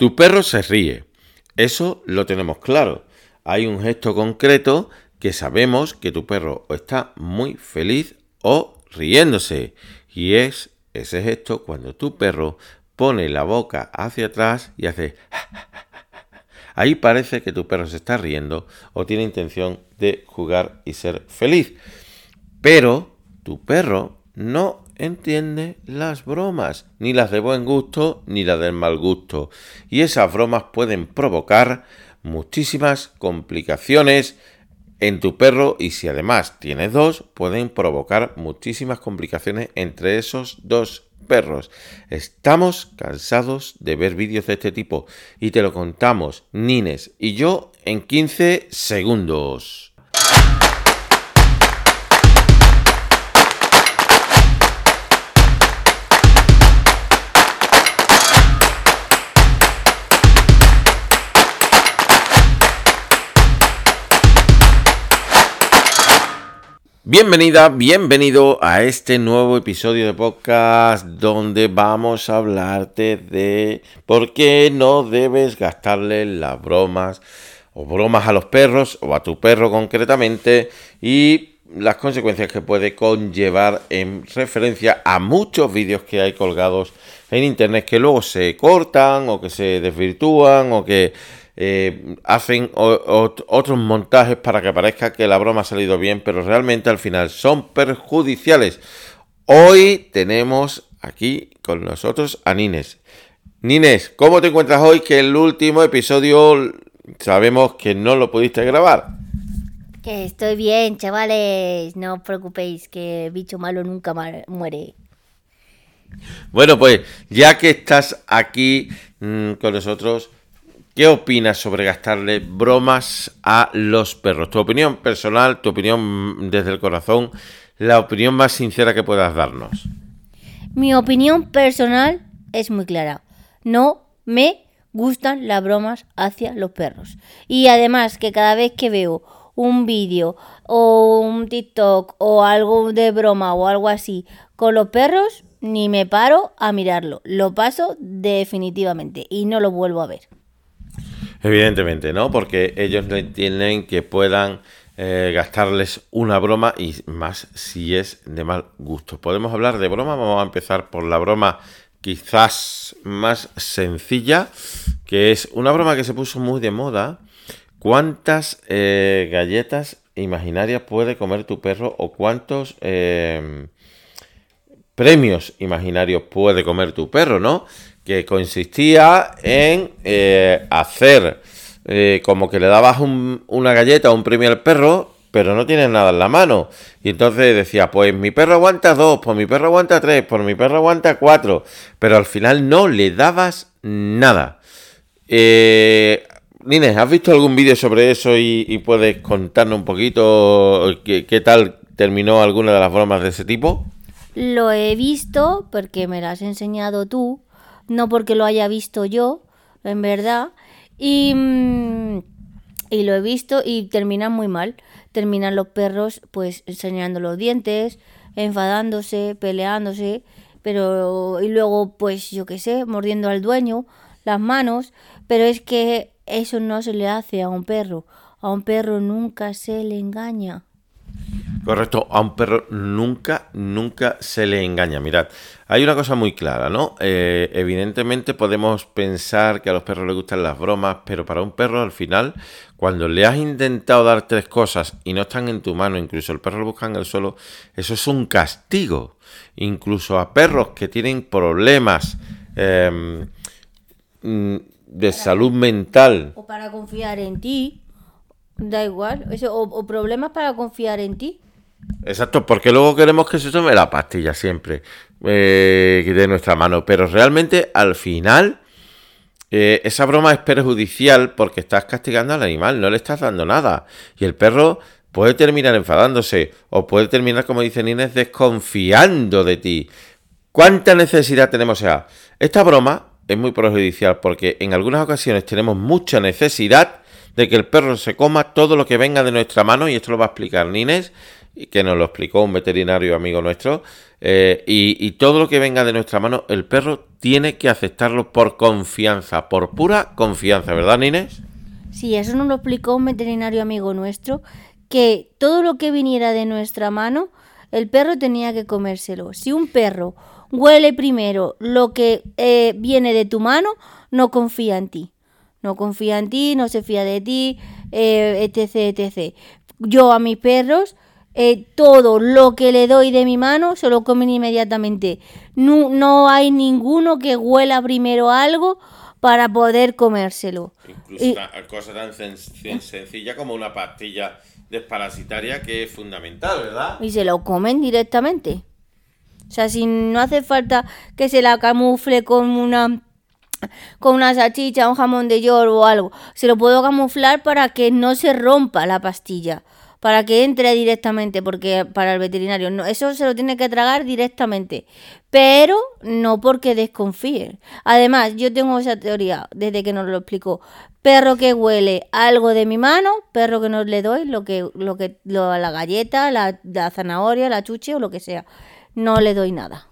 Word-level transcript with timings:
Tu 0.00 0.16
perro 0.16 0.42
se 0.42 0.62
ríe. 0.62 1.04
Eso 1.56 2.02
lo 2.06 2.24
tenemos 2.24 2.56
claro. 2.56 3.04
Hay 3.44 3.66
un 3.66 3.82
gesto 3.82 4.14
concreto 4.14 4.88
que 5.18 5.34
sabemos 5.34 5.92
que 5.92 6.10
tu 6.10 6.24
perro 6.24 6.64
está 6.70 7.12
muy 7.16 7.56
feliz 7.56 8.14
o 8.40 8.78
riéndose. 8.92 9.74
Y 10.08 10.36
es 10.36 10.70
ese 10.94 11.22
gesto 11.22 11.64
cuando 11.64 11.94
tu 11.94 12.16
perro 12.16 12.56
pone 12.96 13.28
la 13.28 13.42
boca 13.42 13.90
hacia 13.92 14.28
atrás 14.28 14.72
y 14.78 14.86
hace... 14.86 15.16
Ahí 16.74 16.94
parece 16.94 17.42
que 17.42 17.52
tu 17.52 17.66
perro 17.68 17.86
se 17.86 17.96
está 17.96 18.16
riendo 18.16 18.66
o 18.94 19.04
tiene 19.04 19.22
intención 19.22 19.80
de 19.98 20.24
jugar 20.26 20.80
y 20.86 20.94
ser 20.94 21.26
feliz. 21.28 21.74
Pero 22.62 23.18
tu 23.42 23.66
perro 23.66 24.22
no 24.32 24.82
entiende 25.00 25.78
las 25.86 26.24
bromas, 26.24 26.86
ni 26.98 27.12
las 27.12 27.30
de 27.30 27.40
buen 27.40 27.64
gusto 27.64 28.22
ni 28.26 28.44
las 28.44 28.60
del 28.60 28.72
mal 28.72 28.98
gusto. 28.98 29.50
Y 29.88 30.02
esas 30.02 30.32
bromas 30.32 30.64
pueden 30.72 31.06
provocar 31.06 31.84
muchísimas 32.22 33.08
complicaciones 33.18 34.36
en 35.00 35.20
tu 35.20 35.36
perro 35.38 35.76
y 35.78 35.92
si 35.92 36.08
además 36.08 36.60
tienes 36.60 36.92
dos, 36.92 37.24
pueden 37.34 37.70
provocar 37.70 38.34
muchísimas 38.36 39.00
complicaciones 39.00 39.70
entre 39.74 40.18
esos 40.18 40.58
dos 40.62 41.08
perros. 41.26 41.70
Estamos 42.10 42.92
cansados 42.96 43.74
de 43.80 43.96
ver 43.96 44.14
vídeos 44.14 44.46
de 44.46 44.54
este 44.54 44.72
tipo 44.72 45.06
y 45.38 45.50
te 45.50 45.62
lo 45.62 45.72
contamos 45.72 46.44
Nines 46.52 47.12
y 47.18 47.34
yo 47.34 47.72
en 47.84 48.02
15 48.02 48.68
segundos. 48.70 49.94
Bienvenida, 67.12 67.70
bienvenido 67.70 68.60
a 68.62 68.84
este 68.84 69.18
nuevo 69.18 69.56
episodio 69.56 70.06
de 70.06 70.14
podcast 70.14 71.04
donde 71.04 71.66
vamos 71.66 72.30
a 72.30 72.36
hablarte 72.36 73.16
de 73.16 73.82
por 74.06 74.32
qué 74.32 74.70
no 74.72 75.02
debes 75.02 75.58
gastarle 75.58 76.24
las 76.24 76.62
bromas 76.62 77.20
o 77.74 77.84
bromas 77.84 78.28
a 78.28 78.32
los 78.32 78.44
perros 78.44 78.96
o 79.00 79.12
a 79.12 79.24
tu 79.24 79.40
perro 79.40 79.72
concretamente 79.72 80.70
y 81.02 81.56
las 81.74 81.96
consecuencias 81.96 82.46
que 82.46 82.60
puede 82.60 82.94
conllevar 82.94 83.82
en 83.90 84.24
referencia 84.32 85.02
a 85.04 85.18
muchos 85.18 85.72
vídeos 85.72 86.02
que 86.02 86.20
hay 86.20 86.34
colgados 86.34 86.92
en 87.32 87.42
internet 87.42 87.86
que 87.86 87.98
luego 87.98 88.22
se 88.22 88.56
cortan 88.56 89.28
o 89.28 89.40
que 89.40 89.50
se 89.50 89.80
desvirtúan 89.80 90.72
o 90.72 90.84
que 90.84 91.12
eh, 91.56 92.16
hacen 92.24 92.70
otros 92.74 93.78
montajes 93.78 94.36
para 94.36 94.62
que 94.62 94.72
parezca 94.72 95.12
que 95.12 95.28
la 95.28 95.38
broma 95.38 95.62
ha 95.62 95.64
salido 95.64 95.98
bien, 95.98 96.22
pero 96.24 96.42
realmente 96.42 96.90
al 96.90 96.98
final 96.98 97.30
son 97.30 97.68
perjudiciales. 97.68 98.80
Hoy 99.46 100.08
tenemos 100.12 100.88
aquí 101.00 101.50
con 101.62 101.84
nosotros 101.84 102.40
a 102.44 102.54
Nines. 102.54 102.98
Nines, 103.62 104.10
¿cómo 104.16 104.40
te 104.40 104.48
encuentras 104.48 104.80
hoy? 104.80 105.00
Que 105.00 105.18
el 105.18 105.36
último 105.36 105.82
episodio 105.82 106.72
sabemos 107.18 107.74
que 107.74 107.94
no 107.94 108.16
lo 108.16 108.30
pudiste 108.30 108.64
grabar. 108.64 109.08
Que 110.02 110.24
estoy 110.24 110.56
bien, 110.56 110.96
chavales. 110.96 111.94
No 111.94 112.14
os 112.14 112.20
preocupéis, 112.22 112.88
que 112.88 113.26
el 113.26 113.32
bicho 113.32 113.58
malo 113.58 113.84
nunca 113.84 114.14
muere. 114.14 114.94
Bueno, 116.52 116.78
pues 116.78 117.00
ya 117.28 117.58
que 117.58 117.70
estás 117.70 118.22
aquí 118.26 118.88
mm, 119.20 119.52
con 119.54 119.74
nosotros, 119.74 120.30
¿Qué 121.00 121.06
opinas 121.06 121.56
sobre 121.56 121.86
gastarle 121.86 122.40
bromas 122.40 123.34
a 123.42 123.70
los 123.72 124.14
perros? 124.14 124.50
Tu 124.50 124.58
opinión 124.58 124.96
personal, 124.96 125.62
tu 125.62 125.70
opinión 125.70 126.50
desde 126.50 126.72
el 126.72 126.78
corazón, 126.78 127.30
la 127.78 127.98
opinión 127.98 128.34
más 128.34 128.52
sincera 128.52 128.92
que 128.92 129.02
puedas 129.02 129.34
darnos. 129.34 129.88
Mi 130.74 130.92
opinión 130.92 131.52
personal 131.52 132.26
es 132.52 132.70
muy 132.70 132.84
clara. 132.84 133.22
No 133.64 134.08
me 134.26 134.66
gustan 134.92 135.48
las 135.48 135.64
bromas 135.64 136.04
hacia 136.16 136.52
los 136.52 136.72
perros. 136.72 137.16
Y 137.48 137.68
además 137.68 138.18
que 138.18 138.30
cada 138.30 138.54
vez 138.54 138.72
que 138.76 138.90
veo 138.90 139.22
un 139.54 139.86
vídeo 139.86 140.36
o 140.64 141.20
un 141.20 141.48
TikTok 141.48 142.16
o 142.18 142.44
algo 142.44 142.92
de 142.92 143.10
broma 143.10 143.54
o 143.54 143.68
algo 143.68 143.88
así 143.88 144.26
con 144.54 144.74
los 144.74 144.90
perros, 144.90 145.44
ni 145.62 145.88
me 145.88 146.04
paro 146.04 146.52
a 146.58 146.72
mirarlo. 146.72 147.22
Lo 147.24 147.54
paso 147.54 147.96
definitivamente 147.98 149.24
y 149.30 149.46
no 149.46 149.60
lo 149.60 149.70
vuelvo 149.70 150.02
a 150.02 150.06
ver. 150.06 150.28
Evidentemente, 151.42 152.12
¿no? 152.12 152.30
Porque 152.30 152.74
ellos 152.76 153.06
no 153.06 153.16
entienden 153.16 153.86
que 153.86 154.02
puedan 154.02 154.60
eh, 154.96 155.32
gastarles 155.34 156.02
una 156.10 156.38
broma 156.38 156.74
y 156.76 156.94
más 157.06 157.48
si 157.54 157.96
es 157.96 158.20
de 158.26 158.44
mal 158.44 158.66
gusto. 158.78 159.20
Podemos 159.20 159.52
hablar 159.52 159.78
de 159.78 159.88
broma, 159.88 160.16
vamos 160.16 160.40
a 160.40 160.44
empezar 160.44 160.90
por 160.90 161.04
la 161.04 161.16
broma 161.18 161.60
quizás 162.02 162.96
más 163.02 163.48
sencilla, 163.56 164.48
que 165.06 165.32
es 165.32 165.48
una 165.52 165.72
broma 165.72 165.96
que 165.96 166.04
se 166.04 166.14
puso 166.14 166.40
muy 166.40 166.60
de 166.60 166.70
moda. 166.70 167.20
¿Cuántas 167.78 168.60
eh, 168.68 169.30
galletas 169.32 170.02
imaginarias 170.14 170.82
puede 170.82 171.16
comer 171.16 171.44
tu 171.44 171.62
perro 171.62 171.94
o 171.96 172.12
cuántos 172.12 172.76
eh, 172.82 173.68
premios 174.94 175.54
imaginarios 175.58 176.24
puede 176.24 176.62
comer 176.62 176.92
tu 176.92 177.10
perro, 177.10 177.40
¿no? 177.40 177.64
Que 178.04 178.24
consistía 178.24 179.32
en 179.42 179.90
eh, 180.04 180.66
hacer 180.70 181.40
eh, 181.84 182.20
como 182.24 182.48
que 182.50 182.60
le 182.60 182.66
dabas 182.66 182.98
una 183.00 183.72
galleta 183.72 184.10
o 184.10 184.14
un 184.14 184.22
premio 184.22 184.48
al 184.48 184.60
perro, 184.60 185.14
pero 185.30 185.54
no 185.54 185.66
tienes 185.66 185.88
nada 185.88 186.10
en 186.10 186.18
la 186.18 186.28
mano. 186.28 186.68
Y 187.02 187.10
entonces 187.10 187.54
decía, 187.54 187.90
pues 187.90 188.12
mi 188.14 188.30
perro 188.30 188.54
aguanta 188.54 188.94
dos, 188.94 189.20
pues 189.22 189.36
mi 189.36 189.46
perro 189.46 189.66
aguanta 189.66 190.00
tres, 190.00 190.24
pues 190.28 190.42
mi 190.42 190.54
perro 190.54 190.76
aguanta 190.76 191.18
cuatro, 191.18 191.64
pero 191.98 192.16
al 192.16 192.26
final 192.26 192.68
no 192.68 192.88
le 192.88 193.10
dabas 193.10 193.72
nada. 193.82 194.60
Eh, 195.26 196.24
Nines, 196.64 196.96
¿has 196.96 197.08
visto 197.08 197.32
algún 197.32 197.56
vídeo 197.56 197.74
sobre 197.74 198.10
eso 198.10 198.36
y, 198.36 198.82
puedes 198.84 199.18
contarnos 199.18 199.78
un 199.78 199.84
poquito 199.84 201.00
qué, 201.04 201.42
tal 201.42 201.78
terminó 201.96 202.42
alguna 202.42 202.72
de 202.72 202.80
las 202.80 202.92
bromas 202.92 203.22
de 203.22 203.28
ese 203.30 203.44
tipo? 203.44 203.86
Lo 204.34 204.70
he 204.70 204.94
visto 204.94 205.66
porque 205.72 206.06
me 206.06 206.20
lo 206.20 206.28
has 206.28 206.42
enseñado 206.42 207.06
tú 207.06 207.40
no 207.90 208.08
porque 208.08 208.36
lo 208.36 208.44
haya 208.44 208.68
visto 208.68 209.04
yo, 209.04 209.42
en 209.82 210.00
verdad. 210.00 210.50
Y, 210.96 211.32
mm, 211.34 212.22
y 212.88 213.02
lo 213.02 213.14
he 213.14 213.20
visto 213.20 213.62
y 213.64 213.88
terminan 213.88 214.32
muy 214.32 214.46
mal. 214.46 214.76
Terminan 215.10 215.56
los 215.56 215.66
perros 215.68 216.22
pues 216.30 216.62
enseñando 216.66 217.18
los 217.18 217.36
dientes, 217.36 217.98
enfadándose, 218.36 219.36
peleándose, 219.38 220.22
pero 220.62 221.40
y 221.42 221.48
luego 221.48 221.96
pues 221.98 222.30
yo 222.30 222.46
qué 222.46 222.60
sé, 222.60 222.84
mordiendo 222.84 223.28
al 223.28 223.42
dueño 223.42 223.86
las 224.24 224.38
manos, 224.38 224.92
pero 225.26 225.42
es 225.42 225.60
que 225.60 226.12
eso 226.26 226.60
no 226.60 226.82
se 226.82 226.92
le 226.92 227.08
hace 227.08 227.42
a 227.42 227.48
un 227.48 227.64
perro. 227.64 228.06
A 228.40 228.52
un 228.52 228.62
perro 228.62 229.00
nunca 229.00 229.52
se 229.52 229.82
le 229.82 229.98
engaña. 229.98 230.64
Correcto, 231.62 232.06
a 232.10 232.20
un 232.20 232.34
perro 232.36 232.64
nunca, 232.70 233.48
nunca 233.52 234.16
se 234.20 234.46
le 234.46 234.64
engaña. 234.64 234.98
Mirad, 234.98 235.28
hay 235.66 235.84
una 235.84 235.94
cosa 235.94 236.14
muy 236.14 236.32
clara, 236.32 236.70
¿no? 236.70 236.94
Eh, 237.00 237.50
evidentemente 237.52 238.32
podemos 238.32 238.86
pensar 238.86 239.60
que 239.60 239.68
a 239.68 239.74
los 239.74 239.82
perros 239.82 240.06
les 240.06 240.16
gustan 240.16 240.42
las 240.42 240.58
bromas, 240.58 240.98
pero 241.04 241.26
para 241.26 241.42
un 241.42 241.52
perro 241.52 241.82
al 241.82 241.92
final, 241.92 242.32
cuando 242.76 243.08
le 243.08 243.26
has 243.26 243.36
intentado 243.36 244.04
dar 244.04 244.26
tres 244.26 244.48
cosas 244.48 244.96
y 245.04 245.12
no 245.12 245.22
están 245.22 245.50
en 245.50 245.60
tu 245.60 245.74
mano, 245.74 245.98
incluso 245.98 246.32
el 246.32 246.40
perro 246.40 246.60
lo 246.60 246.64
busca 246.64 246.86
en 246.86 246.96
el 246.96 247.04
suelo, 247.04 247.36
eso 247.76 247.92
es 247.92 248.06
un 248.06 248.24
castigo. 248.24 249.16
Incluso 249.56 250.18
a 250.18 250.32
perros 250.32 250.68
que 250.68 250.88
tienen 250.88 251.22
problemas 251.22 252.16
em, 252.56 253.28
mm, 254.22 254.56
de 254.86 255.12
salud 255.12 255.52
mental. 255.52 256.32
O 256.36 256.46
para 256.46 256.70
confiar 256.70 257.18
en 257.18 257.38
ti, 257.38 257.82
da 258.56 258.82
igual, 258.82 259.26
o 259.50 259.86
problemas 259.86 260.30
para 260.30 260.54
confiar 260.54 261.00
en 261.00 261.18
ti. 261.18 261.40
Exacto, 262.04 262.46
porque 262.46 262.72
luego 262.72 262.96
queremos 262.96 263.28
que 263.28 263.38
se 263.38 263.50
tome 263.50 263.74
la 263.74 263.90
pastilla 263.90 264.34
siempre 264.34 264.82
eh, 265.24 266.10
de 266.14 266.28
nuestra 266.28 266.54
mano. 266.54 266.84
Pero 266.84 267.06
realmente 267.06 267.70
al 267.74 267.94
final 267.94 268.60
eh, 269.50 269.80
esa 269.84 270.06
broma 270.06 270.32
es 270.32 270.38
perjudicial 270.38 271.34
porque 271.34 271.60
estás 271.60 271.84
castigando 271.84 272.34
al 272.34 272.42
animal, 272.42 272.80
no 272.80 272.88
le 272.90 272.96
estás 272.96 273.20
dando 273.20 273.44
nada. 273.44 273.86
Y 274.18 274.24
el 274.24 274.34
perro 274.34 274.78
puede 275.12 275.34
terminar 275.34 275.74
enfadándose 275.74 276.52
o 276.70 276.86
puede 276.86 277.08
terminar, 277.08 277.44
como 277.44 277.60
dice 277.60 277.80
Inés, 277.80 278.14
desconfiando 278.14 279.44
de 279.44 279.56
ti. 279.56 279.90
¿Cuánta 280.52 280.94
necesidad 280.94 281.50
tenemos? 281.50 281.80
O 281.80 281.84
sea, 281.84 282.06
esta 282.38 282.62
broma 282.62 283.08
es 283.26 283.36
muy 283.36 283.52
perjudicial 283.52 284.20
porque 284.20 284.56
en 284.60 284.74
algunas 284.74 285.02
ocasiones 285.02 285.44
tenemos 285.46 285.76
mucha 285.76 286.20
necesidad 286.20 287.00
de 287.36 287.48
que 287.48 287.56
el 287.56 287.66
perro 287.66 287.96
se 287.96 288.16
coma 288.16 288.54
todo 288.54 288.76
lo 288.76 288.86
que 288.86 288.96
venga 288.96 289.22
de 289.22 289.32
nuestra 289.32 289.62
mano 289.62 289.88
y 289.88 289.94
esto 289.94 290.10
lo 290.10 290.18
va 290.18 290.26
a 290.26 290.28
explicar 290.28 290.66
Nines 290.66 291.12
que 291.70 291.82
nos 291.82 291.96
lo 291.96 292.04
explicó 292.04 292.42
un 292.42 292.52
veterinario 292.52 293.14
amigo 293.14 293.42
nuestro, 293.42 293.82
eh, 294.20 294.64
y, 294.66 295.12
todo 295.12 295.38
lo 295.38 295.48
que 295.48 295.58
venga 295.58 295.84
de 295.84 295.92
nuestra 295.92 296.20
mano, 296.20 296.44
el 296.48 296.66
perro 296.66 297.06
tiene 297.20 297.56
que 297.56 297.68
aceptarlo 297.68 298.32
por 298.32 298.56
confianza, 298.56 299.48
por 299.48 299.70
pura 299.70 300.14
confianza, 300.14 300.74
¿verdad, 300.74 300.98
Nines? 300.98 301.42
Sí, 301.90 302.14
eso 302.14 302.36
nos 302.36 302.46
lo 302.46 302.54
explicó 302.54 302.96
un 302.96 303.06
veterinario 303.06 303.62
amigo 303.62 303.94
nuestro, 303.94 304.42
que 304.88 305.30
todo 305.38 305.62
lo 305.62 305.78
que 305.78 305.90
viniera 305.90 306.32
de 306.32 306.44
nuestra 306.44 306.90
mano, 306.90 307.28
el 307.72 307.88
perro 307.88 308.18
tenía 308.18 308.52
que 308.52 308.66
comérselo. 308.66 309.32
Si 309.32 309.52
un 309.52 309.68
perro 309.68 310.14
huele 310.50 310.92
primero 310.92 311.56
lo 311.58 311.92
que 311.94 312.22
eh, 312.36 312.74
viene 312.76 313.14
de 313.14 313.24
tu 313.24 313.40
mano, 313.40 313.70
no 314.10 314.30
confía 314.30 314.76
en 314.76 314.88
ti. 314.88 315.12
No 315.62 315.76
confía 315.76 316.18
en 316.18 316.30
ti, 316.30 316.56
no 316.56 316.68
se 316.68 316.82
fía 316.82 317.04
de 317.04 317.20
ti, 317.20 317.58
eh, 317.92 318.50
etc, 318.54 318.98
etc. 318.98 319.34
Yo 319.78 320.12
a 320.12 320.18
mis 320.18 320.38
perros 320.38 320.96
eh, 321.34 321.66
todo 321.76 322.18
lo 322.18 322.56
que 322.56 322.72
le 322.72 322.88
doy 322.88 323.12
de 323.12 323.24
mi 323.24 323.36
mano 323.36 323.76
se 323.76 323.88
lo 323.88 324.02
comen 324.02 324.30
inmediatamente. 324.30 325.20
No, 325.54 325.88
no 325.88 326.28
hay 326.28 326.50
ninguno 326.50 327.18
que 327.18 327.36
huela 327.36 327.80
primero 327.82 328.30
algo 328.30 328.78
para 329.20 329.48
poder 329.48 329.94
comérselo. 329.96 330.72
Incluso 330.88 331.24
una 331.32 331.66
cosa 331.68 331.92
tan 331.92 332.12
sencilla 332.12 333.36
como 333.36 333.54
una 333.54 333.72
pastilla 333.72 334.40
desparasitaria 334.70 335.62
que 335.62 335.84
es 335.84 335.90
fundamental, 335.90 336.62
¿verdad? 336.62 337.00
Y 337.00 337.10
se 337.10 337.24
lo 337.24 337.44
comen 337.44 337.80
directamente. 337.80 338.62
O 339.48 339.52
sea, 339.52 339.68
si 339.68 339.86
no 339.86 340.20
hace 340.20 340.42
falta 340.42 340.84
que 341.16 341.28
se 341.28 341.42
la 341.42 341.58
camufle 341.58 342.24
con 342.24 342.50
una 342.50 343.02
con 343.98 344.14
una 344.14 344.34
salchicha, 344.34 344.88
un 344.88 344.94
jamón 344.94 345.28
de 345.28 345.42
york 345.42 345.70
o 345.70 345.84
algo, 345.84 346.12
se 346.34 346.46
lo 346.46 346.56
puedo 346.56 346.82
camuflar 346.82 347.42
para 347.42 347.68
que 347.68 347.90
no 347.90 348.14
se 348.14 348.32
rompa 348.32 348.86
la 348.86 349.00
pastilla 349.00 349.62
para 350.00 350.24
que 350.24 350.44
entre 350.44 350.74
directamente, 350.74 351.42
porque 351.42 351.84
para 351.84 352.14
el 352.14 352.18
veterinario, 352.18 352.70
no, 352.70 352.84
eso 352.86 353.14
se 353.14 353.24
lo 353.24 353.34
tiene 353.34 353.56
que 353.56 353.68
tragar 353.68 354.04
directamente, 354.04 354.86
pero 355.28 355.76
no 356.02 356.40
porque 356.40 356.74
desconfíe. 356.74 357.58
Además, 357.84 358.34
yo 358.36 358.52
tengo 358.52 358.78
esa 358.78 358.96
teoría 358.98 359.48
desde 359.54 359.82
que 359.82 359.92
nos 359.92 360.06
lo 360.06 360.18
explicó. 360.18 360.60
Perro 361.02 361.36
que 361.36 361.54
huele 361.54 362.08
algo 362.12 362.50
de 362.50 362.66
mi 362.66 362.78
mano, 362.78 363.10
perro 363.32 363.60
que 363.60 363.68
no 363.68 363.84
le 363.84 364.02
doy 364.02 364.24
lo 364.24 364.44
que, 364.44 364.68
lo 364.74 364.96
que, 364.96 365.18
lo, 365.24 365.56
la 365.56 365.70
galleta, 365.70 366.30
la, 366.30 366.60
la 366.62 366.90
zanahoria, 366.90 367.48
la 367.48 367.62
chuche 367.62 367.94
o 367.94 368.00
lo 368.00 368.10
que 368.10 368.20
sea, 368.20 368.46
no 368.94 369.20
le 369.20 369.34
doy 369.34 369.52
nada. 369.52 369.89